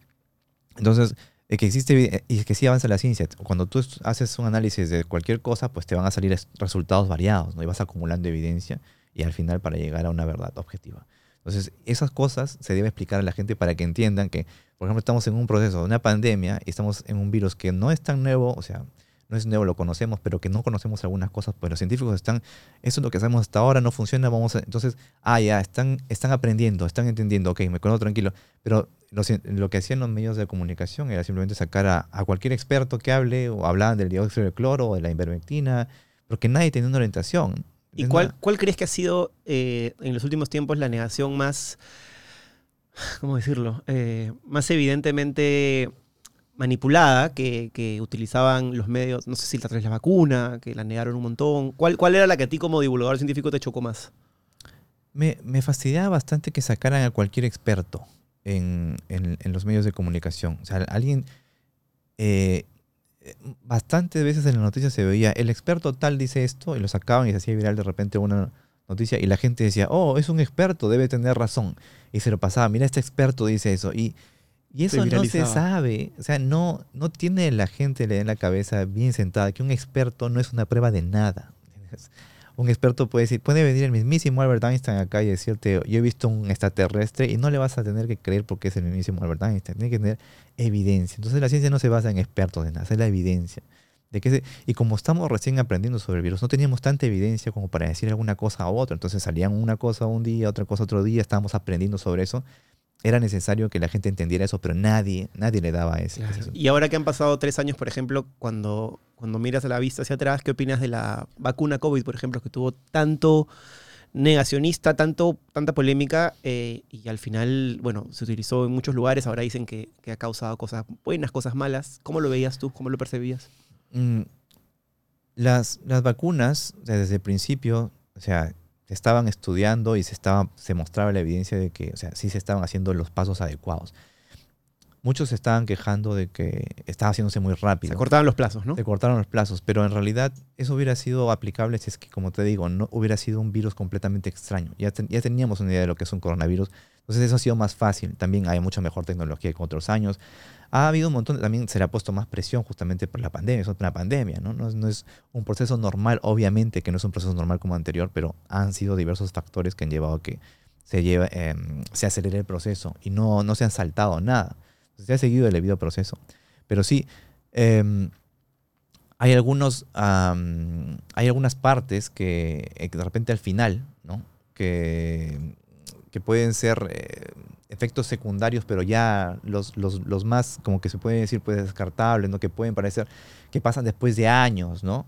[0.77, 1.15] Entonces,
[1.49, 3.29] es que existe y es que sí avanza la ciencia.
[3.43, 7.07] Cuando tú haces un análisis de cualquier cosa, pues te van a salir es- resultados
[7.09, 7.63] variados, ¿no?
[7.63, 8.81] Y vas acumulando evidencia
[9.15, 11.07] y al final para llegar a una verdad objetiva.
[11.41, 14.47] Entonces, esas cosas se debe explicar a la gente para que entiendan que,
[14.79, 17.73] por ejemplo, estamos en un proceso de una pandemia y estamos en un virus que
[17.73, 18.85] no es tan nuevo, o sea,
[19.31, 22.43] no es nuevo, lo conocemos, pero que no conocemos algunas cosas, pues los científicos están,
[22.83, 25.99] eso es lo que sabemos hasta ahora, no funciona, vamos a, entonces, ah, ya, están,
[26.09, 30.37] están aprendiendo, están entendiendo, ok, me quedo tranquilo, pero lo, lo que hacían los medios
[30.37, 34.45] de comunicación era simplemente sacar a, a cualquier experto que hable, o hablaban del dióxido
[34.45, 35.89] de cloro o de la ivermectina,
[36.27, 37.65] porque nadie tenía una orientación.
[37.95, 41.79] ¿Y cuál, cuál crees que ha sido eh, en los últimos tiempos la negación más,
[43.21, 43.83] ¿cómo decirlo?
[43.87, 45.91] Eh, más evidentemente
[46.57, 50.85] manipulada que, que utilizaban los medios, no sé si la traes la vacuna, que la
[50.85, 51.73] negaron un montón.
[51.73, 54.13] ¿Cuál, ¿Cuál era la que a ti como divulgador científico te chocó más?
[55.13, 58.05] Me, me fastidiaba bastante que sacaran a cualquier experto
[58.45, 60.59] en, en- en los medios de comunicación.
[60.63, 61.25] O sea, alguien...
[62.19, 62.65] eh,
[63.65, 67.29] bastantes veces en las noticias se veía, el experto tal dice esto, y lo sacaban
[67.29, 68.53] y se hacía viral de repente una
[68.89, 71.77] noticia, y la gente decía, oh, es un experto, debe tener razón.
[72.13, 73.93] Y se lo pasaba, mira, este experto dice eso.
[73.93, 74.15] Y,
[74.73, 76.13] y Se eso no se sabe.
[76.19, 80.29] O sea, no, no tiene la gente en la cabeza bien sentada que un experto
[80.29, 81.53] no es una prueba de nada.
[82.61, 86.01] Un experto puede decir, puede venir el mismísimo Albert Einstein acá y decirte, yo he
[86.03, 89.23] visto un extraterrestre y no le vas a tener que creer porque es el mismísimo
[89.23, 89.79] Albert Einstein.
[89.79, 90.19] Tiene que tener
[90.59, 91.17] evidencia.
[91.17, 93.63] Entonces la ciencia no se basa en expertos nada, es la evidencia.
[94.11, 97.51] De que se- y como estamos recién aprendiendo sobre el virus, no teníamos tanta evidencia
[97.51, 98.93] como para decir alguna cosa a otra.
[98.95, 102.45] Entonces salían una cosa un día, otra cosa otro día, estábamos aprendiendo sobre eso.
[103.03, 106.23] Era necesario que la gente entendiera eso, pero nadie, nadie le daba ese.
[106.25, 109.79] ese- Y ahora que han pasado tres años, por ejemplo, cuando, cuando miras a la
[109.79, 113.49] vista hacia atrás, ¿qué opinas de la vacuna COVID, por ejemplo, que tuvo tanto
[114.13, 119.43] negacionista, tanto, tanta polémica eh, y al final, bueno, se utilizó en muchos lugares, ahora
[119.43, 122.01] dicen que, que ha causado cosas buenas, cosas malas.
[122.03, 122.71] ¿Cómo lo veías tú?
[122.71, 123.49] ¿Cómo lo percibías?
[123.93, 124.23] Mm,
[125.37, 128.55] las, las vacunas, desde el principio, o sea, se
[128.91, 132.39] estaban estudiando y se, estaba, se mostraba la evidencia de que, o sea, sí se
[132.39, 133.95] estaban haciendo los pasos adecuados.
[135.03, 137.91] Muchos se estaban quejando de que estaba haciéndose muy rápido.
[137.93, 138.77] Se cortaban los plazos, ¿no?
[138.77, 142.33] Se cortaron los plazos, pero en realidad eso hubiera sido aplicable si es que, como
[142.33, 144.75] te digo, no hubiera sido un virus completamente extraño.
[144.77, 146.71] Ya, ten- ya teníamos una idea de lo que es un coronavirus.
[147.01, 148.15] Entonces eso ha sido más fácil.
[148.17, 150.21] También hay mucha mejor tecnología que otros años.
[150.71, 153.63] Ha habido un montón, también se le ha puesto más presión justamente por la pandemia,
[153.63, 154.53] es una pandemia, ¿no?
[154.53, 158.37] No es, un proceso normal, obviamente que no es un proceso normal como anterior, pero
[158.49, 160.39] han sido diversos factores que han llevado a que
[160.85, 161.55] se, lleve, eh,
[161.93, 164.57] se acelere el proceso y no, se han saltado nada.
[164.97, 166.19] Se ha seguido el debido proceso.
[166.67, 167.07] Pero sí,
[167.53, 168.09] eh,
[169.19, 174.23] hay, algunos, am, hay algunas partes que eh, que de repente al final, ¿no?
[174.55, 175.57] Que,
[176.11, 177.33] que pueden ser eh,
[177.69, 182.31] efectos secundarios, pero ya los, los, los más, como que se puede decir, pues descartables,
[182.31, 182.41] ¿no?
[182.41, 183.07] Que pueden parecer
[183.51, 185.07] que pasan después de años, ¿no?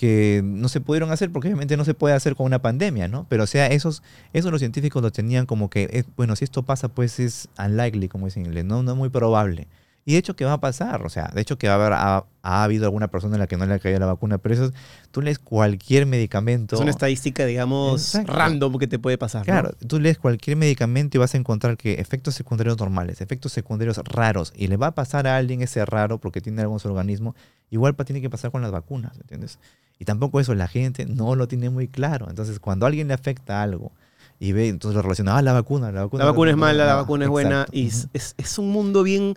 [0.00, 3.26] que no se pudieron hacer porque obviamente no se puede hacer con una pandemia, ¿no?
[3.28, 4.02] Pero o sea, esos,
[4.32, 8.08] esos los científicos lo tenían como que, eh, bueno, si esto pasa, pues es unlikely,
[8.08, 9.68] como dicen en inglés, no, no es muy probable.
[10.10, 11.92] Y de hecho que va a pasar, o sea, de hecho que va a haber,
[11.92, 14.54] ha, ha habido alguna persona a la que no le ha caído la vacuna, pero
[14.54, 14.72] eso, es-
[15.12, 16.74] tú lees cualquier medicamento.
[16.74, 18.32] Es una estadística, digamos, Exacto.
[18.32, 19.42] random que te puede pasar.
[19.42, 19.44] ¿no?
[19.44, 23.98] Claro, tú lees cualquier medicamento y vas a encontrar que efectos secundarios normales, efectos secundarios
[23.98, 27.36] raros, y le va a pasar a alguien ese raro porque tiene algún organismo,
[27.70, 29.58] igual tiene que pasar con las vacunas, ¿entiendes?
[30.00, 32.26] Y tampoco eso, la gente no lo tiene muy claro.
[32.30, 33.92] Entonces, cuando a alguien le afecta algo
[34.38, 36.24] y ve, entonces lo relaciona, ah, la vacuna, la vacuna.
[36.24, 37.66] La vacuna es mala, la no, vacuna es buena.
[37.70, 39.34] Y es, es- es un mundo bien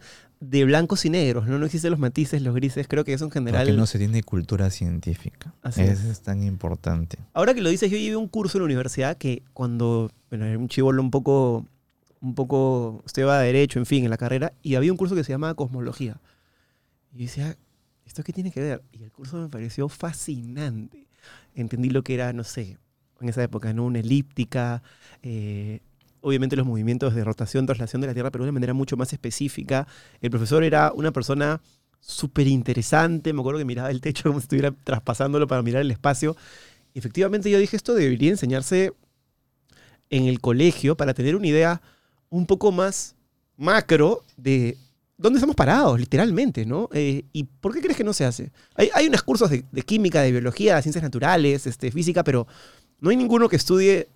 [0.49, 1.57] de blancos y negros, ¿no?
[1.57, 2.87] No existen los matices, los grises.
[2.87, 3.65] Creo que eso en general.
[3.65, 5.53] Porque no se tiene cultura científica.
[5.61, 6.21] Así Eso es.
[6.21, 7.17] tan importante.
[7.33, 10.57] Ahora que lo dices, yo llevé un curso en la universidad que cuando, bueno, era
[10.57, 11.65] un chivolo un poco,
[12.19, 15.31] un poco, estudiaba Derecho, en fin, en la carrera, y había un curso que se
[15.31, 16.19] llamaba Cosmología.
[17.13, 17.57] Y yo decía,
[18.05, 18.83] ¿esto qué tiene que ver?
[18.91, 21.07] Y el curso me pareció fascinante.
[21.55, 22.77] Entendí lo que era, no sé,
[23.21, 23.85] en esa época, ¿no?
[23.85, 24.83] Una elíptica,
[25.21, 25.79] eh,
[26.23, 29.11] obviamente los movimientos de rotación, traslación de la Tierra, pero de una manera mucho más
[29.13, 29.87] específica.
[30.21, 31.61] El profesor era una persona
[31.99, 35.91] súper interesante, me acuerdo que miraba el techo como si estuviera traspasándolo para mirar el
[35.91, 36.35] espacio.
[36.93, 38.93] Efectivamente yo dije, esto debería enseñarse
[40.09, 41.81] en el colegio para tener una idea
[42.29, 43.15] un poco más
[43.57, 44.77] macro de
[45.17, 46.89] dónde estamos parados, literalmente, ¿no?
[46.93, 48.51] Eh, ¿Y por qué crees que no se hace?
[48.75, 52.47] Hay, hay unos cursos de, de química, de biología, de ciencias naturales, este, física, pero
[52.99, 54.07] no hay ninguno que estudie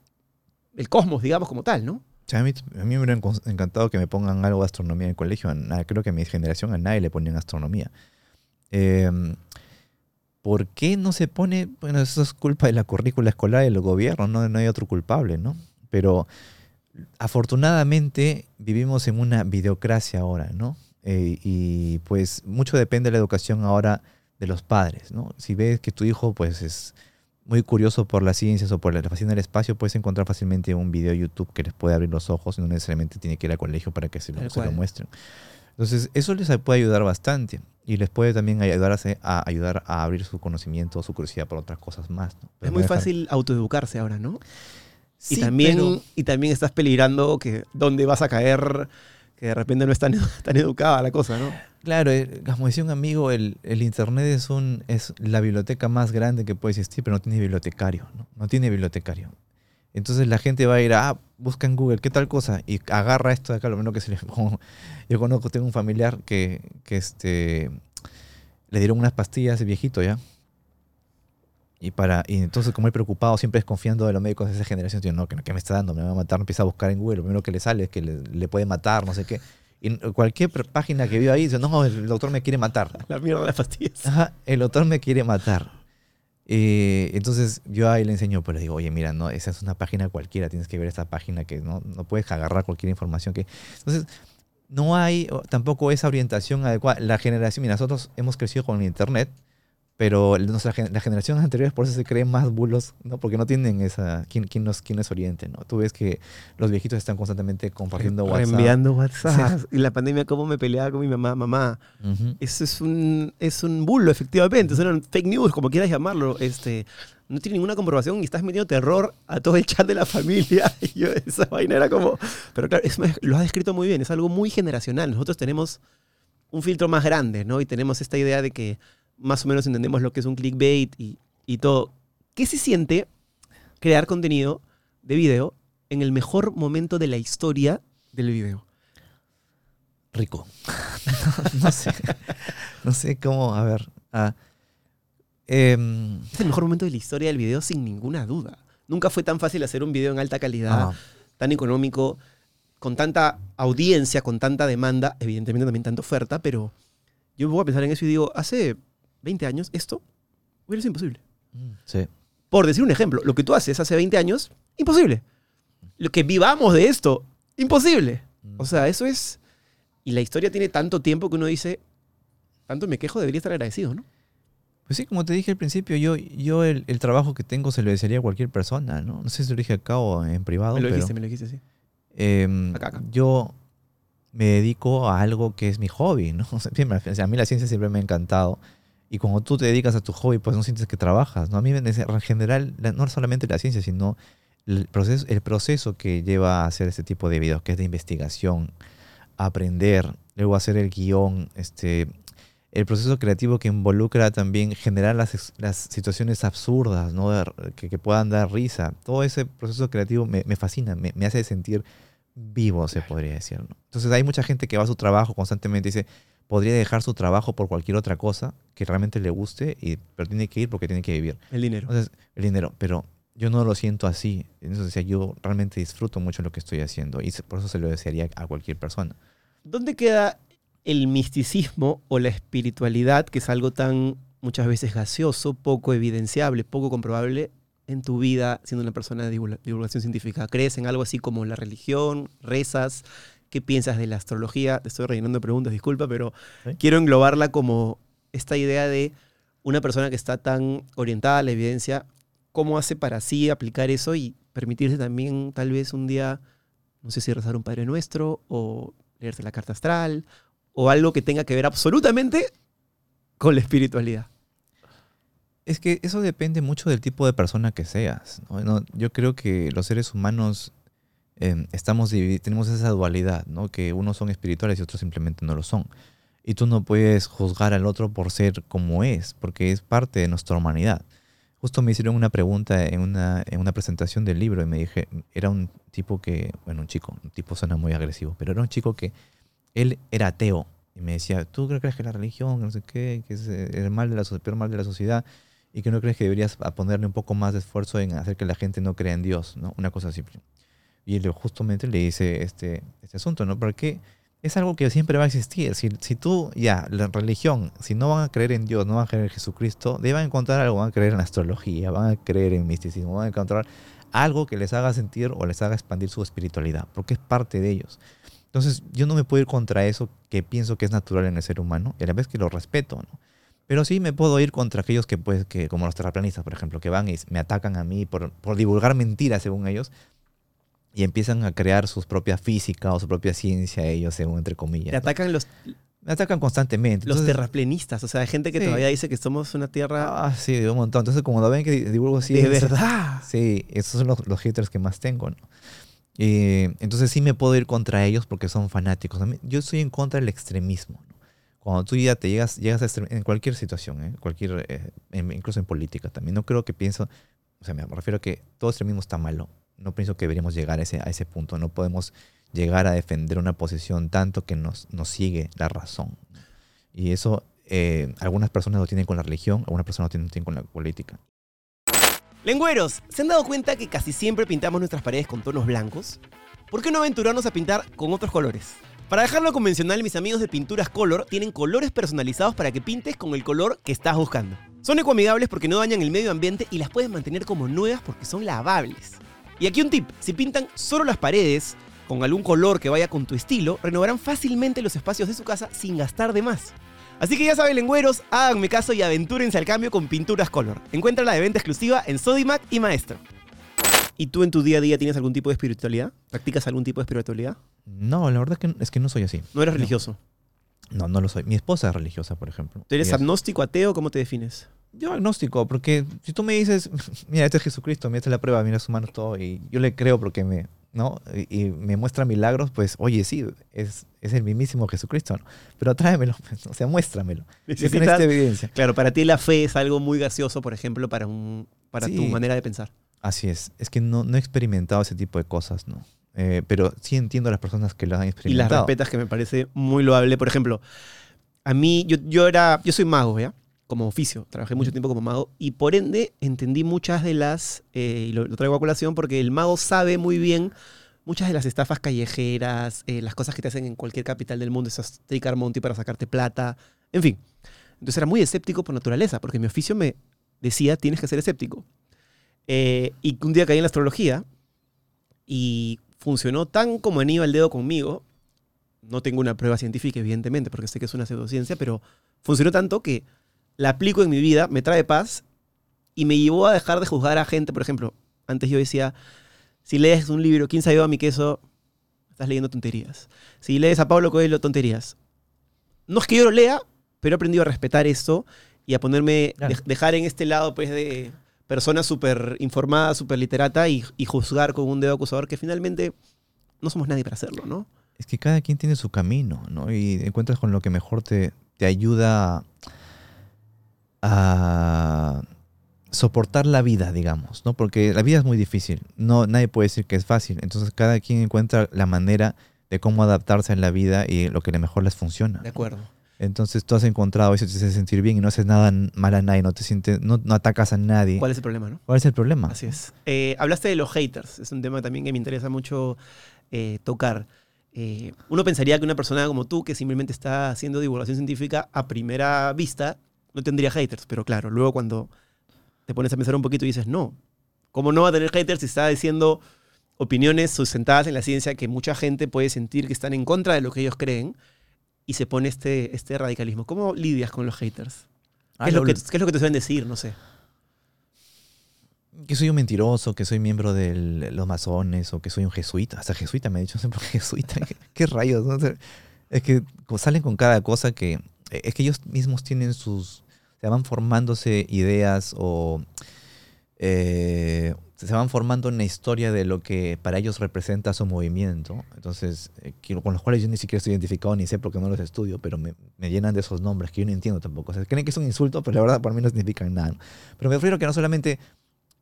[0.78, 2.02] el cosmos, digamos, como tal, ¿no?
[2.32, 5.16] A, mí, a mí me hubiera encantado que me pongan algo de astronomía en el
[5.16, 5.54] colegio.
[5.86, 7.92] Creo que a mi generación a nadie le ponían astronomía.
[8.72, 9.10] Eh,
[10.42, 11.68] ¿Por qué no se pone?
[11.82, 14.86] Bueno, eso es culpa de la currícula escolar y del gobierno, no, no hay otro
[14.86, 15.58] culpable, ¿no?
[15.90, 16.28] Pero
[17.20, 20.78] afortunadamente vivimos en una videocracia ahora, ¿no?
[21.04, 24.02] Eh, y pues mucho depende de la educación ahora
[24.40, 25.32] de los padres, ¿no?
[25.38, 26.94] Si ves que tu hijo pues es
[27.48, 30.92] muy curioso por las ciencias o por la fascina del espacio, puedes encontrar fácilmente un
[30.92, 33.52] video de YouTube que les puede abrir los ojos y no necesariamente tiene que ir
[33.52, 35.08] al colegio para que se lo, se lo muestren.
[35.72, 40.26] Entonces, eso les puede ayudar bastante y les puede también ayudar a, ayudar a abrir
[40.26, 42.36] su conocimiento o su curiosidad por otras cosas más.
[42.42, 42.50] ¿no?
[42.62, 44.40] Es muy dejar- fácil autoeducarse ahora, ¿no?
[45.20, 48.90] Sí, y, también, pero- y también estás peligrando que dónde vas a caer,
[49.38, 50.14] que de repente no es tan,
[50.44, 51.52] tan educada la cosa, ¿no?
[51.84, 56.12] Claro, eh, como decía un amigo, el, el Internet es, un, es la biblioteca más
[56.12, 58.08] grande que puede existir, pero no tiene bibliotecario.
[58.16, 59.32] No, no tiene bibliotecario.
[59.94, 62.62] Entonces la gente va a ir ah, busca en Google, ¿qué tal cosa?
[62.68, 64.18] Y agarra esto de acá, lo menos que se le...
[65.10, 67.72] yo conozco, tengo un familiar que, que este,
[68.70, 70.20] le dieron unas pastillas viejito ya.
[71.80, 75.02] Y, para, y entonces como él preocupado, siempre desconfiando de los médicos de esa generación,
[75.02, 77.00] digo, no, que, que me está dando, me va a matar, empieza a buscar en
[77.00, 79.40] Google, lo primero que le sale es que le, le puede matar, no sé qué.
[79.80, 83.06] Y cualquier página que vio ahí dice, no, el doctor me quiere matar.
[83.08, 84.06] La mierda de las pastillas.
[84.08, 85.72] Ajá, el doctor me quiere matar.
[86.48, 90.10] Eh, entonces yo ahí le enseño, le digo, oye, mira, no, esa es una página
[90.10, 93.46] cualquiera, tienes que ver esta página que no, no puedes agarrar cualquier información que...
[93.80, 94.08] Entonces,
[94.70, 97.00] no hay tampoco esa orientación adecuada.
[97.00, 99.30] La generación, mira, nosotros hemos crecido con el Internet,
[99.98, 103.18] pero nuestra, las generaciones anteriores por eso se creen más bulos, ¿no?
[103.18, 104.26] Porque no tienen esa...
[104.30, 105.64] ¿Quién, quién, nos, quién nos oriente, no?
[105.66, 106.20] Tú ves que
[106.60, 108.46] los viejitos están constantemente compartiendo WhatsApp.
[108.46, 109.62] Reenviando WhatsApp.
[109.72, 111.80] Y la pandemia, cómo me peleaba con mi mamá, mamá.
[112.04, 112.36] Ujú.
[112.40, 114.76] Eso es un, es un bulo, efectivamente.
[114.76, 116.38] Son fake news, como quieras llamarlo.
[116.38, 116.86] Este,
[117.28, 120.72] no tiene ninguna comprobación y estás metiendo terror a todo el chat de la familia.
[120.82, 122.20] Y yo, esa vaina era como...
[122.54, 124.04] Pero claro, es lo has descrito muy bien.
[124.04, 125.10] Es algo muy generacional.
[125.10, 125.82] Nosotros tenemos
[126.52, 127.62] un filtro más grande, ¿no?
[127.62, 128.78] Y tenemos esta idea de que
[129.18, 131.94] más o menos entendemos lo que es un clickbait y, y todo.
[132.34, 133.08] ¿Qué se siente
[133.80, 134.62] crear contenido
[135.02, 135.54] de video
[135.90, 138.68] en el mejor momento de la historia del video?
[140.18, 140.48] rico.
[141.62, 141.94] no sé.
[142.84, 143.90] No sé cómo, a ver.
[144.12, 144.36] ah,
[145.46, 148.58] em, Es el mejor momento de la historia del video sin ninguna duda.
[148.88, 150.94] Nunca fue tan fácil hacer un video en alta calidad, ah,
[151.38, 152.18] tan económico,
[152.80, 156.72] con tanta audiencia, con tanta demanda, evidentemente también tanta oferta, pero
[157.38, 158.78] yo me voy a pensar en eso y digo, hace
[159.22, 160.02] 20 años esto
[160.68, 161.20] hubiera sido imposible.
[161.54, 162.08] mm, sí.
[162.50, 165.22] Por decir un ejemplo, lo que tú haces hace 20 años, imposible.
[165.98, 167.24] Lo que vivamos de esto,
[167.60, 168.22] Imposible.
[168.44, 168.56] Mm.
[168.62, 169.40] O sea, eso es...
[170.04, 171.80] Y la historia tiene tanto tiempo que uno dice,
[172.68, 174.06] tanto me quejo, debería estar agradecido, ¿no?
[174.86, 177.82] Pues sí, como te dije al principio, yo, yo el, el trabajo que tengo se
[177.82, 179.22] lo desearía a cualquier persona, ¿no?
[179.24, 181.26] No sé si lo dije acá o en privado, me lo pero dijiste, me lo
[181.26, 181.60] dijiste, sí.
[182.16, 183.04] em, Acá, acá.
[183.12, 183.54] yo
[184.32, 186.46] me dedico a algo que es mi hobby, ¿no?
[186.52, 188.60] O sea, siempre- o sea, a mí la ciencia siempre me ha encantado.
[189.10, 191.58] Y cuando tú te dedicas a tu hobby, pues no sientes que trabajas, ¿no?
[191.58, 194.18] A mí en general, no solamente la ciencia, sino
[194.66, 197.86] el proceso, el proceso que lleva a hacer este tipo de videos, que es de
[197.86, 198.72] investigación,
[199.38, 202.08] aprender, luego hacer el guion, este,
[202.72, 207.32] el proceso creativo que involucra también generar las, las situaciones absurdas, ¿no?
[207.76, 208.94] Que puedan dar risa.
[209.04, 211.84] Todo ese proceso creativo me, me fascina, me, me hace sentir
[212.38, 213.60] vivo, se podría decir.
[213.60, 213.76] ¿no?
[213.86, 216.06] Entonces hay mucha gente que va a su trabajo constantemente y dice,
[216.48, 220.48] podría dejar su trabajo por cualquier otra cosa que realmente le guste, y, pero tiene
[220.48, 221.38] que ir porque tiene que vivir.
[221.52, 221.88] El dinero.
[221.90, 224.46] Entonces, el dinero, pero yo no lo siento así.
[224.62, 228.30] Entonces, yo realmente disfruto mucho lo que estoy haciendo y por eso se lo desearía
[228.36, 229.16] a cualquier persona.
[229.64, 230.40] ¿Dónde queda
[230.86, 236.90] el misticismo o la espiritualidad, que es algo tan muchas veces gaseoso, poco evidenciable, poco
[236.90, 237.52] comprobable
[237.88, 240.48] en tu vida siendo una persona de divulga- divulgación científica?
[240.48, 242.30] ¿Crees en algo así como la religión?
[242.42, 243.04] ¿Rezas?
[243.50, 244.80] ¿Qué piensas de la astrología?
[244.80, 246.34] Te estoy rellenando preguntas, disculpa, pero
[246.64, 246.72] Sí.
[246.80, 248.00] quiero englobarla como
[248.34, 249.14] esta idea de
[249.64, 252.06] una persona que está tan orientada a la evidencia,
[252.52, 256.40] ¿cómo hace para sí aplicar eso y permitirse también tal vez un día,
[257.02, 260.26] no sé si rezar un Padre Nuestro o leerse la carta astral
[260.74, 262.52] o algo que tenga que ver absolutamente
[263.38, 264.28] con la espiritualidad?
[265.66, 268.42] Es que eso depende mucho del tipo de persona que seas.
[268.50, 268.62] ¿no?
[268.62, 270.72] No, yo creo que los seres humanos
[271.40, 273.70] eh, estamos tenemos esa dualidad, ¿no?
[273.70, 275.86] que unos son espirituales y otros simplemente no lo son.
[276.44, 280.28] Y tú no puedes juzgar al otro por ser como es, porque es parte de
[280.30, 281.02] nuestra humanidad.
[281.60, 285.08] Justo me hicieron una pregunta en una, en una presentación del libro y me dije,
[285.34, 288.70] era un tipo que, bueno, un chico, un tipo suena muy agresivo, pero era un
[288.70, 289.12] chico que
[289.76, 293.34] él era ateo y me decía, ¿tú crees que la religión, no sé qué, que
[293.36, 295.26] es el mal de la, so- peor mal de la sociedad
[295.74, 298.46] y que no crees que deberías ponerle un poco más de esfuerzo en hacer que
[298.46, 299.74] la gente no crea en Dios, ¿no?
[299.78, 300.24] Una cosa así.
[301.08, 303.58] Y él justamente le dice este, este asunto, ¿no?
[303.58, 304.02] Porque
[304.42, 305.74] es algo que siempre va a existir.
[305.74, 309.06] Si, si tú, ya, la religión, si no van a creer en Dios, no van
[309.06, 312.52] a creer en Jesucristo, deben encontrar algo, van a creer en astrología, van a creer
[312.52, 313.66] en misticismo, van a encontrar
[314.12, 317.70] algo que les haga sentir o les haga expandir su espiritualidad, porque es parte de
[317.70, 318.02] ellos.
[318.48, 321.44] Entonces, yo no me puedo ir contra eso que pienso que es natural en el
[321.44, 323.20] ser humano, y a la vez que lo respeto, ¿no?
[323.66, 326.82] Pero sí me puedo ir contra aquellos que, pues, que como los terraplanistas, por ejemplo,
[326.82, 329.92] que van y me atacan a mí por, por divulgar mentiras, según ellos,
[330.98, 334.88] y empiezan a crear sus propias física o su propia ciencia, ellos, según entre comillas.
[334.88, 334.98] Te ¿no?
[334.98, 335.46] atacan los,
[336.02, 337.06] Me atacan constantemente.
[337.06, 338.66] los Entonces- terraplenistas, o sea, hay gente que Sí.
[338.66, 341.02] todavía dice que somos una tierra Ah, sí, de un montón.
[341.02, 343.22] Entonces, como lo ven que divulgo de ciencia, verdad.
[343.28, 345.38] Sí, esos son los, los haters que más tengo, ¿no?
[346.18, 349.22] Eh, entonces sí me puedo ir contra ellos porque son fanáticos.
[349.44, 351.04] Yo estoy en contra del extremismo.
[351.08, 351.16] ¿no?
[351.60, 354.14] Cuando tú ya te llegas, llegas a en cualquier situación, ¿eh?
[354.20, 356.34] cualquier, eh, en- incluso en política también.
[356.34, 357.08] No creo que pienso,
[357.62, 359.48] o sea, me refiero a que todo extremismo está malo.
[359.78, 361.58] No pienso que deberíamos llegar a ese, a ese punto.
[361.58, 362.14] No podemos
[362.52, 366.18] llegar a defender una posición tanto que nos, sigue la razón.
[366.94, 370.32] Y eso eh, algunas personas lo tienen con la religión, algunas personas lo tienen, lo
[370.32, 371.20] tienen con la política.
[372.44, 376.20] Lengüeros, ¿se han dado cuenta que casi siempre pintamos nuestras paredes con tonos blancos?
[376.72, 378.76] ¿Por qué no aventurarnos a pintar con otros colores?
[379.10, 383.34] Para dejarlo convencional, mis amigos de Pinturas Color tienen colores personalizados para que pintes con
[383.36, 384.58] el color que estás buscando.
[384.82, 388.26] Son ecoamigables porque no dañan el medio ambiente y las puedes mantener como nuevas porque
[388.26, 389.14] son lavables.
[389.60, 391.76] Y aquí un tip, si pintan solo las paredes
[392.08, 395.70] con algún color que vaya con tu estilo, renovarán fácilmente los espacios de su casa
[395.72, 396.74] sin gastar de más.
[397.20, 400.80] Así que ya saben, lengüeros, háganme caso y aventúrense al cambio con Pinturas Color.
[400.92, 403.18] Encuéntrala de venta exclusiva en Sodimac y Maestro.
[404.18, 406.14] ¿Y tú en tu día a día tienes algún tipo de espiritualidad?
[406.30, 407.58] ¿Practicas algún tipo de espiritualidad?
[407.86, 409.42] No, la verdad es que, es que no soy así.
[409.54, 410.18] No eres religioso.
[410.92, 411.44] No, no lo soy.
[411.44, 412.84] Mi esposa es religiosa, por ejemplo.
[412.88, 413.94] ¿Tú eres es- agnóstico, ateo?
[413.94, 414.68] ¿Cómo te defines?
[414.98, 416.90] Yo agnóstico, porque si tú me dices,
[417.30, 419.80] mira, este es Jesucristo, mira, esta es la prueba, mira su mano, todo, y yo
[419.80, 421.22] le creo porque me, ¿no?
[421.50, 425.46] Y, y me muestra milagros, pues, oye, sí, es, es el mismísimo Jesucristo, ¿no?
[425.78, 427.46] Pero tráemelo, pues, o sea, muéstramelo.
[427.68, 428.70] Yo Necesitas- evidencia.
[428.70, 432.26] Claro, para ti la fe es algo muy gaseoso, por ejemplo, para, un, para tu
[432.26, 432.92] manera de pensar.
[433.22, 436.04] Así es, es que no, no he experimentado ese tipo de cosas, ¿no?
[436.36, 438.82] Eh, pero sí entiendo a las personas que lo han Y las experimentado.
[438.86, 440.38] respetas, que me parece muy loable.
[440.38, 440.82] Por ejemplo,
[441.64, 443.54] a mí, yo, yo era, yo soy mago, ¿ya?
[443.88, 448.28] Como oficio, trabajé mucho tiempo como mago y por ende entendí muchas de las, eh,
[448.30, 450.74] y lo, lo traigo a colación porque el mago sabe muy bien
[451.28, 454.72] muchas de las estafas callejeras, eh, las cosas que te hacen en cualquier capital del
[454.72, 456.78] mundo, esas tricar monty para sacarte plata,
[457.12, 457.38] en fin.
[457.96, 460.16] Entonces era muy escéptico por naturaleza, porque mi oficio me
[460.62, 461.84] decía, tienes que ser escéptico.
[462.66, 464.46] Eh, y un día caí en la astrología
[465.46, 468.24] y funcionó tan como anillo al dedo conmigo.
[469.02, 472.02] No tengo una prueba científica, evidentemente, porque sé que es una pseudociencia, pero
[472.42, 473.26] funcionó tanto que
[473.78, 475.44] la aplico en mi vida, me trae paz
[476.16, 477.72] y me llevó a dejar de juzgar a gente.
[477.74, 478.14] Por ejemplo,
[478.48, 479.14] antes yo decía,
[479.84, 481.60] si lees un libro, ¿quién sabe a mi queso?
[482.32, 483.30] Estás leyendo tonterías.
[483.60, 485.18] Si lees a Pablo Coelho, tonterías.
[486.08, 486.80] No es que yo lo lea,
[487.20, 488.46] pero he aprendido a respetar esto
[488.86, 489.76] y a ponerme, Claro.
[489.76, 491.32] de- dejar en este lado pues de
[491.68, 496.14] persona súper informada, súper literata y, y juzgar con un dedo acusador que finalmente
[496.82, 497.86] no somos nadie para hacerlo, ¿no?
[498.18, 499.92] Es que cada quien tiene su camino, ¿no?
[499.92, 502.64] Y encuentras con lo que mejor te, te ayuda a
[506.12, 507.74] soportar la vida, digamos, ¿no?
[507.74, 509.02] Porque la vida es muy difícil.
[509.16, 510.60] No, nadie puede decir que es fácil.
[510.62, 512.56] Entonces cada quien encuentra la manera
[512.90, 515.60] de cómo adaptarse en la vida y lo que le mejor les funciona.
[515.60, 516.00] De acuerdo.
[516.40, 519.42] Entonces tú has encontrado eso, te hace sentir bien y no haces nada mal a
[519.42, 521.40] nadie, no te sientes, no, no atacas a nadie.
[521.40, 522.00] ¿Cuál es el problema, no?
[522.06, 522.68] ¿Cuál es el problema?
[522.68, 523.14] Así es.
[523.26, 524.60] Eh, hablaste de los haters.
[524.60, 526.18] Es un tema también que me interesa mucho
[526.72, 527.48] eh, tocar.
[527.94, 532.08] Eh, uno pensaría que una persona como tú, que simplemente está haciendo divulgación científica, a
[532.08, 533.18] primera vista
[533.54, 534.26] no tendría haters.
[534.26, 535.30] Pero claro, luego cuando
[536.06, 537.34] te pones a pensar un poquito y dices, no,
[537.92, 539.60] ¿cómo no va a tener haters si está diciendo
[540.18, 543.82] opiniones sustentadas en la ciencia que mucha gente puede sentir que están en contra de
[543.82, 544.56] lo que ellos creen?
[545.26, 546.86] Y se pone este, este radicalismo.
[546.86, 548.28] ¿Cómo lidias con los haters?
[548.78, 550.06] ¿Qué, Ah, es lo que, qué es lo que te suelen decir?
[550.06, 550.34] No sé.
[552.48, 556.20] que soy un mentiroso, que soy miembro de los masones o que soy un jesuita.
[556.20, 557.76] Hasta jesuita me ha dicho, qué jesuita.
[557.86, 558.66] ¿Qué, qué rayos?
[558.66, 558.78] no?
[559.50, 559.82] Es que
[560.18, 561.40] salen con cada cosa que...
[561.72, 563.44] eh, Es que ellos mismos tienen sus...
[563.80, 566.02] Se van formándose ideas o...
[566.98, 572.04] eh, se van formando una historia de lo que para ellos representa su movimiento.
[572.16, 575.20] Entonces, eh, con los cuales yo ni siquiera estoy identificado ni sé porque no los
[575.20, 577.92] estudio, pero me, me llenan de esos nombres que yo no entiendo tampoco.
[577.92, 580.18] O sea, creen que es un insulto, pero la verdad para mí no significan nada.
[580.58, 581.60] Pero me refiero que no solamente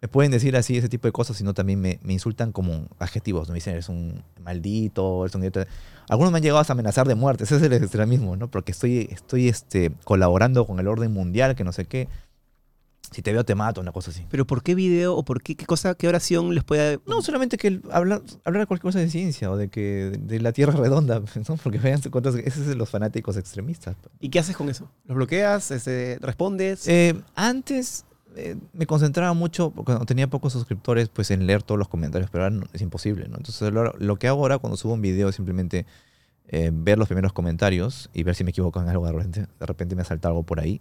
[0.02, 3.48] me pueden decir así ese tipo de cosas, sino también me, me insultan como adjetivos.
[3.48, 3.54] ¿no?
[3.54, 5.66] Me dicen, eres un maldito, eres un idiota.
[6.10, 7.44] Algunos me han llegado hasta amenazar de muerte.
[7.46, 8.50] Ese es el extremismo, ¿no?
[8.50, 12.08] Porque estoy, estoy este, colaborando con el orden mundial, que no sé qué.
[13.12, 14.26] Si te veo, te mato, una cosa así.
[14.30, 17.00] ¿Pero por qué video o por qué, qué cosa, qué oración les puede...
[17.06, 20.40] No, solamente que el- hablar, hablar de cualquier cosa de ciencia o de que de,
[20.40, 21.56] la Tierra redonda, ¿no?
[21.58, 23.96] Porque vean cuántos, esos son los fanáticos extremistas.
[24.20, 24.90] ¿Y qué haces con eso?
[25.06, 25.72] ¿Los bloqueas?
[25.72, 26.88] Este, ¿Respondes?
[26.88, 28.06] Eh, antes
[28.36, 32.44] eh, me concentraba mucho, cuando tenía pocos suscriptores, pues en leer todos los comentarios, pero
[32.44, 33.38] ahora es imposible, ¿no?
[33.38, 35.86] Entonces lo, lo que hago ahora cuando subo un video es simplemente
[36.48, 39.48] eh, ver los primeros comentarios y ver si me equivoco en algo de repente.
[39.60, 40.80] De repente me ha saltado algo por ahí.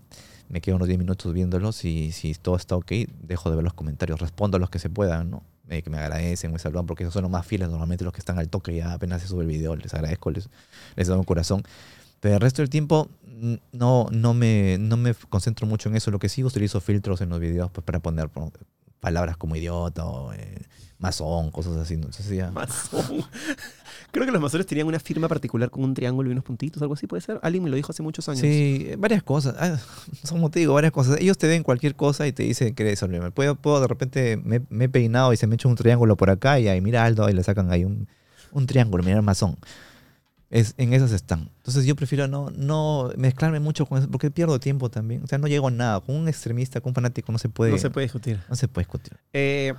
[0.49, 2.93] Me quedo unos 10 minutos viéndolos y si todo está ok,
[3.23, 4.21] dejo de ver los comentarios.
[4.21, 5.43] Respondo a los que se puedan, ¿no?
[5.71, 8.19] Eh, que me agradecen, me saludan, porque esos son los más fieles, normalmente los que
[8.19, 10.51] están al toque ya apenas se sube el video, les agradezco, les,
[10.97, 11.63] les doy un corazón.
[12.25, 13.11] Pero el resto del tiempo
[13.73, 16.11] no, no, me, no me concentro mucho en eso.
[16.11, 18.31] Lo que sí utilizo filtros en los videos pues, para poner
[18.99, 20.63] palabras como idiota o eh,
[20.99, 21.99] masón, cosas así.
[21.99, 22.07] ¿no?
[22.07, 22.51] Entonces ya...
[22.51, 23.27] Masón.
[24.11, 26.95] Creo que los masones tenían una firma particular con un triángulo y unos puntitos, algo
[26.95, 27.39] así, ¿puede ser?
[27.43, 28.41] Alguien me lo dijo hace muchos años.
[28.41, 29.55] Sí, varias cosas.
[29.59, 29.79] Ah,
[30.31, 31.21] como te digo, varias cosas.
[31.21, 33.33] Ellos te ven cualquier cosa y te dicen que eres problema.
[33.33, 36.31] Puedo, puedo de repente, me, me he peinado y se me echa un triángulo por
[36.31, 38.09] acá y ahí mira Aldo y le sacan ahí un,
[38.53, 39.59] un triángulo, mira el masón.
[40.55, 41.51] Es, en esas están.
[41.57, 45.25] Entonces yo prefiero no, no mezclarme mucho con eso porque pierdo tiempo también.
[45.25, 46.01] O sea, no llego a nada.
[46.01, 48.41] Con un extremista, con un fanático no se puede, No se puede discutir.
[48.49, 49.19] no se puede discutir.
[49.33, 49.75] Eh,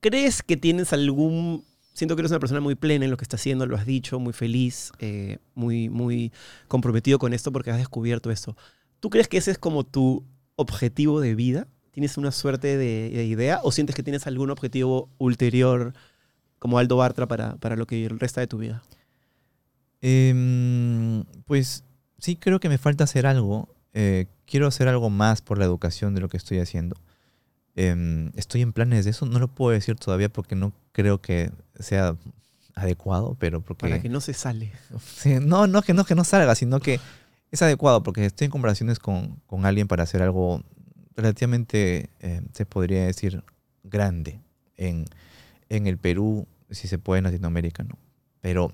[0.00, 1.64] ¿Crees que tienes algún...
[1.94, 4.20] Siento que eres una persona muy plena en lo que estás haciendo, lo has dicho,
[4.20, 6.30] muy feliz, eh, muy, muy
[6.68, 8.54] comprometido con esto porque has descubierto esto.
[9.00, 10.26] ¿Tú crees que ese es como tu
[10.56, 11.68] objetivo de vida?
[11.90, 15.94] ¿Tienes una suerte de, de idea o sientes que tienes algún objetivo ulterior
[16.58, 18.82] como Aldo Bartra para, para lo que resta de tu vida?
[20.00, 21.84] Em, pues
[22.18, 23.74] sí creo que me falta hacer algo.
[23.92, 26.96] Eh, quiero hacer algo más por la educación de lo que estoy haciendo.
[27.74, 29.26] Em, estoy en planes de eso.
[29.26, 32.16] No lo puedo decir todavía porque no creo que sea
[32.74, 33.88] adecuado, pero porque...
[33.88, 34.72] Para que no se sale.
[35.42, 37.00] No, no que no que no salga, sino que
[37.50, 40.62] es adecuado porque estoy en conversaciones con, con alguien para hacer algo
[41.16, 43.42] relativamente, eh, se podría decir,
[43.82, 44.40] grande
[44.76, 45.06] en,
[45.68, 47.98] en el Perú, si se puede en Latinoamérica, ¿no?
[48.40, 48.72] Pero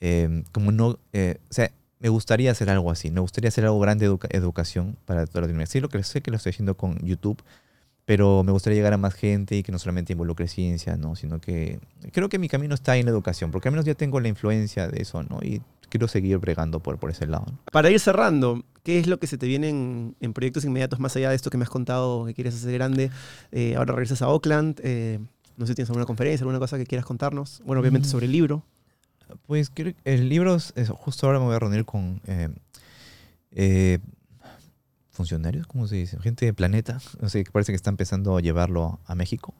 [0.00, 3.80] eh, como no, eh, o sea, me gustaría hacer algo así, me gustaría hacer algo
[3.80, 5.72] grande de educa- educación para toda Latinoamérica.
[5.72, 7.42] Sí, lo que sé que lo estoy haciendo con YouTube,
[8.04, 11.16] pero me gustaría llegar a más gente y que no solamente involucre ciencia, ¿no?
[11.16, 11.80] Sino que
[12.12, 14.86] creo que mi camino está en la educación, porque al menos ya tengo la influencia
[14.86, 15.40] de eso, ¿no?
[15.42, 17.46] Y quiero seguir bregando por, por ese lado.
[17.48, 17.58] ¿no?
[17.72, 21.16] Para ir cerrando, ¿qué es lo que se te viene en, en proyectos inmediatos más
[21.16, 23.10] allá de esto que me has contado que quieres hacer grande?
[23.52, 24.80] Eh, ahora regresas a Oakland.
[24.84, 25.18] eh,
[25.56, 27.62] no sé si tienes alguna conferencia, alguna cosa que quieras contarnos.
[27.64, 28.10] Bueno, obviamente Mm.
[28.10, 28.62] sobre el libro.
[29.46, 32.48] Pues creo que el libro, es- justo ahora me voy a reunir con eh,
[33.52, 33.98] eh,
[35.10, 36.18] funcionarios, ¿cómo se dice?
[36.20, 39.54] Gente de planeta, no sé, que parece que está empezando a llevarlo a México.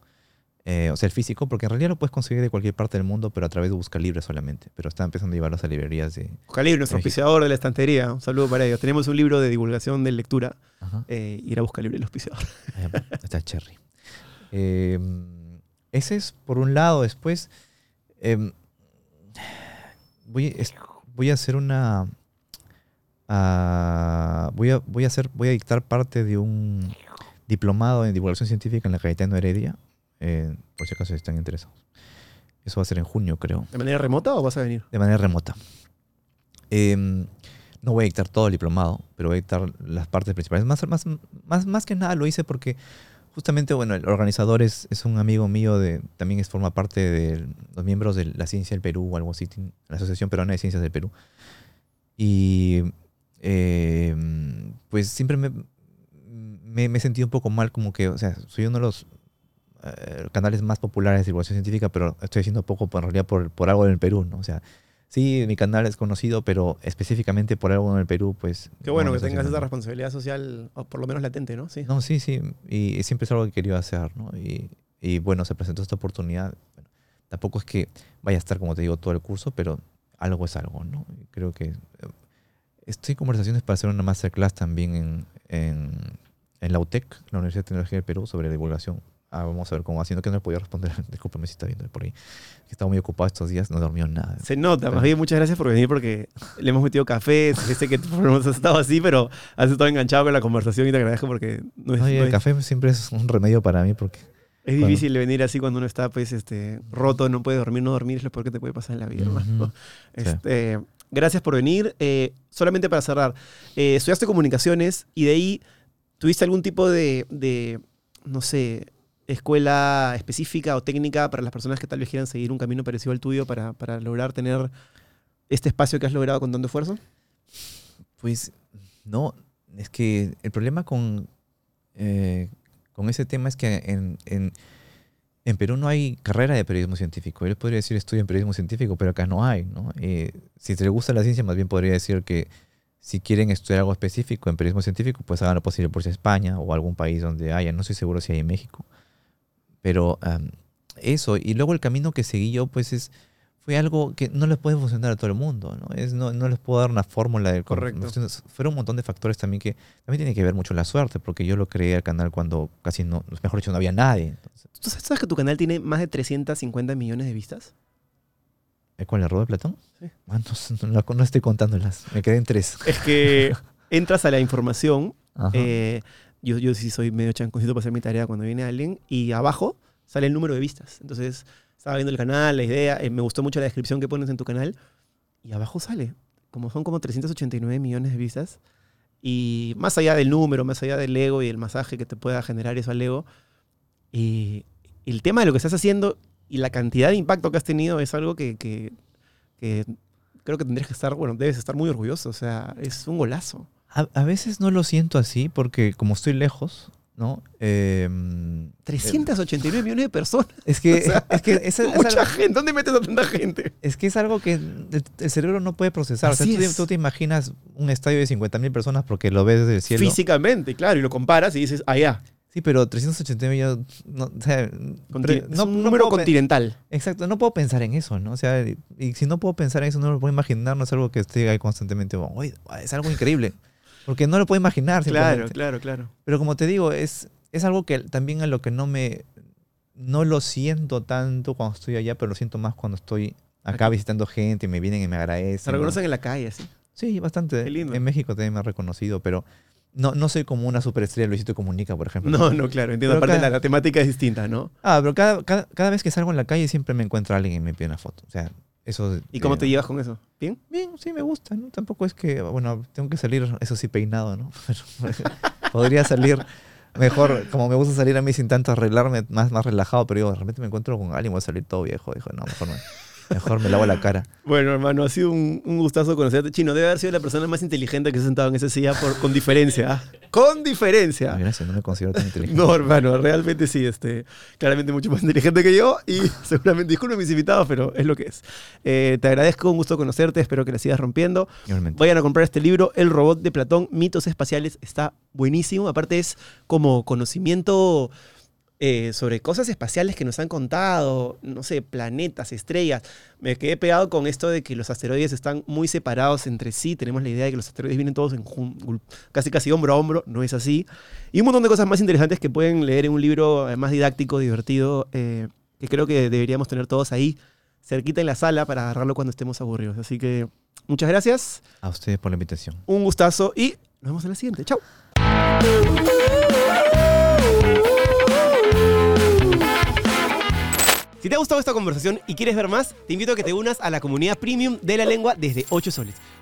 [0.68, 3.04] eh, o sea, el físico, porque en realidad lo puedes conseguir de cualquier parte del
[3.06, 4.68] mundo, pero a través de Busca Libre solamente.
[4.74, 6.30] Pero está empezando a llevarlos a librerías de...
[6.52, 8.12] Calibre, nuestro auspiciador de la estantería.
[8.12, 8.80] Un saludo para ellos.
[8.80, 10.56] Tenemos un libro de divulgación de lectura.
[11.08, 12.42] Eh, ir a buscar libre el auspiciador.
[12.74, 12.90] Ahí
[13.22, 13.78] Está Cherry.
[14.50, 14.98] Eh,
[15.92, 17.02] ese es por un lado.
[17.02, 17.48] Después
[18.20, 18.50] em,
[20.26, 20.74] voy, es-
[21.14, 22.06] voy a hacer una.
[23.28, 26.92] ah, voy, a, voy, a hacer, voy a dictar parte de un
[27.48, 29.76] diplomado en divulgación científica en la Cayetano Heredia.
[30.20, 31.74] eh, por si acaso están interesados.
[32.64, 34.82] Eso va a ser en junio, creo ¿De manera remota o vas a venir?
[34.90, 35.54] de manera remota.
[36.70, 37.26] Em,
[37.82, 40.64] no voy a dictar todo el diplomado, pero voy a dictar las partes principales.
[40.64, 41.04] Más, más,
[41.46, 42.76] más, más que nada lo hice porque
[43.36, 47.46] justamente, bueno, el organizador es, es un amigo mío, de, también es, forma parte de
[47.74, 49.46] los miembros de la Ciencia del Perú o algo así,
[49.88, 51.12] la Asociación Peruana de Ciencias del Perú.
[52.16, 52.82] Y
[53.40, 55.50] em, pues siempre me,
[56.64, 59.06] me, me he sentido un poco mal, como que, o sea, soy uno de los
[59.82, 63.68] eh, canales más populares de divulgación científica, pero estoy haciendo poco en realidad por, por
[63.68, 64.38] algo en el Perú, ¿no?
[64.38, 64.62] O sea,
[65.08, 68.70] sí, mi canal es conocido, pero específicamente por algo en el Perú, pues...
[68.82, 71.68] Qué bueno no que tengas esa responsabilidad social, o por lo menos latente, ¿no?
[71.68, 71.84] Sí.
[71.84, 74.30] No, sí, sí, y siempre es algo que quería hacer, ¿no?
[74.36, 76.54] Y, y bueno, se presentó esta oportunidad.
[76.74, 76.90] Bueno,
[77.28, 77.88] tampoco es que
[78.22, 79.78] vaya a estar, como te digo, todo el curso, pero
[80.18, 81.06] algo es algo, ¿no?
[81.30, 81.64] Creo que...
[81.66, 81.74] eh,
[82.86, 85.90] Estoy en conversaciones para hacer una masterclass también en, en,
[86.60, 89.00] en la UTEC, la Universidad de Tecnología del Perú, sobre divulgación.
[89.40, 90.92] Ah, vamos a ver cómo va, sino que no le podía responder.
[91.10, 92.12] Discúlpame si está viendo por ahí.
[92.12, 94.38] Que estaba muy ocupado estos días, no dormió nada.
[94.42, 96.28] Se nota, más bien muchas gracias por venir porque
[96.58, 100.40] le hemos metido café, sé que has estado así, pero has estado enganchado con la
[100.40, 103.28] conversación y te agradezco porque no es, Oye, no el es- café siempre es un
[103.28, 104.18] remedio para mí porque
[104.64, 104.88] es Bueno.
[104.88, 108.24] difícil venir así cuando uno está pues este roto, no puede dormir, no dormir es
[108.24, 109.26] lo peor que te puede pasar en la vida.
[110.14, 110.80] Este,
[111.10, 111.94] gracias por venir.
[112.00, 113.34] Eh, solamente para cerrar,
[113.76, 115.62] eh, estudiaste comunicaciones y de ahí
[116.18, 117.80] tuviste algún tipo de, de,
[118.24, 118.86] no sé,
[119.26, 123.12] escuela específica o técnica para las personas que tal vez quieran seguir un camino parecido
[123.12, 124.70] al tuyo para, para lograr tener
[125.48, 126.98] este espacio que has logrado con tanto esfuerzo?
[128.16, 128.52] Pues
[129.04, 129.34] no,
[129.76, 131.28] es que el problema con,
[131.94, 132.48] eh,
[132.92, 137.46] con ese tema es que en, en, Perú no hay carrera de periodismo científico.
[137.46, 139.64] Yo podría decir estudio en periodismo científico, pero acá no hay.
[139.64, 139.92] ¿no?
[140.58, 142.48] Si te gusta la ciencia, más bien podría decir que
[142.98, 146.74] si quieren estudiar algo específico en periodismo científico, pues hagan lo posible por España o
[146.74, 147.70] algún país donde haya.
[147.70, 148.84] No estoy seguro si hay en México.
[149.86, 150.50] Pero am,
[150.96, 153.12] eso, y luego el camino que seguí yo, pues es
[153.64, 155.94] fue algo que no les puede funcionar a todo el mundo, ¿no?
[155.94, 158.08] Es, no, no les puedo dar una fórmula del Correcto.
[158.48, 161.46] Fueron un montón de factores también que también tiene que ver mucho la suerte, porque
[161.46, 164.26] yo lo creé al canal cuando casi no, mejor dicho, no había nadie.
[164.30, 167.74] Entonces, ¿Tú sabes- que tu canal tiene más de 350 millones de vistas?
[168.98, 169.76] ¿eh, ¿Cuál el de Platón?
[170.00, 170.06] Sí.
[170.26, 170.40] Ah,
[170.82, 172.76] no, no- no estoy contándolas, me quedé en tres.
[172.86, 173.52] Es que
[173.90, 175.50] entras a la información Ajá.
[175.52, 176.00] Eh,
[176.46, 179.00] yo, yo sí soy medio chanconcito para hacer mi tarea cuando viene alguien.
[179.08, 179.76] Y abajo
[180.06, 180.98] sale el número de vistas.
[181.00, 181.44] Entonces,
[181.76, 182.98] estaba viendo el canal, la idea.
[183.02, 184.76] eh, me gustó mucho la descripción que pones en tu canal.
[185.42, 186.14] Y abajo sale.
[186.50, 188.60] Como son como 389 millones de vistas.
[189.22, 192.42] Y más allá del número, más allá del ego y el masaje que te pueda
[192.42, 193.24] generar eso al ego.
[194.12, 194.64] Y
[195.04, 196.18] el tema de lo que estás haciendo
[196.48, 198.92] y la cantidad de impacto que has tenido es algo que, que-
[199.58, 199.84] que
[200.44, 202.28] creo que tendrías que estar, bueno, debes estar muy orgulloso.
[202.28, 203.66] O sea, es un golazo.
[203.88, 207.42] A, a veces no lo siento así, porque como estoy lejos, ¿no?
[207.60, 210.48] Em, 389 millones de personas.
[210.66, 212.52] es que, o sea, es, que es, es Mucha algo- gente.
[212.52, 213.72] ¿Dónde metes a tanta gente?
[213.82, 216.32] es que es algo que el, el cerebro no puede procesar.
[216.32, 216.76] O sea, Así tú, te- es.
[216.76, 220.04] tú te imaginas un estadio de 50.000 personas porque lo ves desde el cielo.
[220.04, 220.98] Físicamente, claro.
[220.98, 222.22] Y lo comparas y dices, allá.
[222.48, 226.78] Sí, pero 380 millones, no, o sea, es no- un no número pe- continental.
[226.90, 228.32] Exacto, no puedo pensar en eso, ¿no?
[228.32, 230.84] O sea, y, y si no puedo pensar en eso, no lo puedo imaginar, no
[230.84, 233.52] es algo que esté ahí constantemente, "Oye, es algo increíble,
[234.06, 235.04] porque no lo puedo imaginar.
[235.04, 236.08] Claro, claro, claro.
[236.24, 239.24] Pero como te digo, es, es algo que también a lo que no me,
[239.94, 243.34] no lo siento tanto cuando estoy allá, pero lo siento más cuando estoy
[243.64, 245.58] acá visitando gente y me vienen y me agradecen.
[245.58, 245.78] Se ¿no?
[245.78, 246.66] reconocen en la calle, así.
[246.92, 247.64] Sí, bastante.
[247.64, 247.94] Qué lindo.
[247.94, 249.44] En México también me ha reconocido, pero
[249.92, 252.30] no, no soy como una superestrella Luisito Comunica, por ejemplo.
[252.30, 252.92] No, no, claro.
[252.94, 253.14] Entiendo.
[253.16, 254.70] Pero Aparte, cada- la, la temática es distinta, ¿no?
[254.82, 257.38] Ah, pero cada, cada, cada vez que salgo en la calle siempre me encuentro a
[257.38, 258.22] alguien y me pide una foto.
[258.26, 258.50] O sea,
[258.86, 259.20] eso...
[259.32, 260.18] ¿Y cómo eh, te llevas con eso?
[260.40, 260.58] ¿Bien?
[260.70, 261.68] Bien, sí, me gusta, ¿no?
[261.68, 264.50] Tampoco es que, bueno, tengo que salir, eso sí, peinado, ¿no?
[264.66, 264.80] Pero
[265.72, 266.38] podría salir
[266.98, 270.30] mejor, como me gusta salir a mí sin tanto arreglarme, más, más relajado, pero digo,
[270.32, 272.12] de repente me encuentro con alguien, voy a salir todo viejo.
[272.14, 272.74] Dijo, no, mejor, me-
[273.30, 274.24] mejor me lavo la cara.
[274.44, 276.50] Bueno, hermano, ha sido un, un gustazo conocerte.
[276.50, 278.94] Chino, debe haber sido la persona más inteligente que se ha sentado en esa silla
[278.94, 279.92] por, con diferencia.
[279.92, 280.04] ¿ah?
[280.30, 281.34] ¡Con diferencia!
[281.36, 282.60] gracias, no me considero tan inteligente.
[282.60, 284.24] No, hermano, realmente sí, este,
[284.58, 288.24] claramente mucho más inteligente que yo y seguramente, disculpen mis invitados, pero es lo que
[288.24, 288.42] es.
[288.84, 291.48] Eh, te agradezco, un gusto conocerte, espero que la sigas rompiendo.
[291.66, 291.98] Igualmente.
[291.98, 295.88] Vayan a comprar este libro, El robot de Platón, mitos espaciales, está buenísimo.
[295.88, 298.10] Aparte es como conocimiento
[298.78, 303.02] eh, sobre cosas espaciales que nos han contado, no sé, planetas, estrellas.
[303.40, 306.94] Me quedé pegado con esto de que los asteroides están muy separados entre sí.
[306.94, 308.44] Tenemos la idea de que los asteroides vienen todos en
[309.32, 310.86] casi casi hombro a hombro, no es así.
[311.32, 313.92] Y un montón de cosas más interesantes que pueden leer en un libro eh, más
[313.92, 315.48] didáctico, divertido, eh,
[315.80, 317.38] que creo que deberíamos tener todos ahí,
[317.82, 319.96] cerquita en la sala, para agarrarlo cuando estemos aburridos.
[319.96, 320.48] Así que
[320.86, 322.76] muchas gracias, A ustedes por la invitación.
[322.84, 324.64] un gustazo y nos vemos en la siguiente.
[324.66, 324.80] Chao.
[331.26, 333.52] Si te ha gustado esta conversación y quieres ver más, te invito a que te
[333.52, 336.14] unas a la comunidad premium de la lengua desde 8 soles.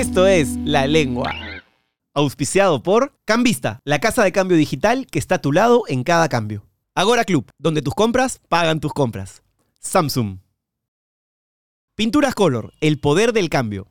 [0.00, 1.34] Esto es La Lengua.
[2.14, 6.28] Auspiciado por Cambista, la casa de cambio digital que está a tu lado en cada
[6.28, 6.64] cambio.
[6.94, 9.42] Agora Club, donde tus compras pagan tus compras.
[9.80, 10.38] Samsung.
[11.96, 13.89] Pinturas Color, el poder del cambio.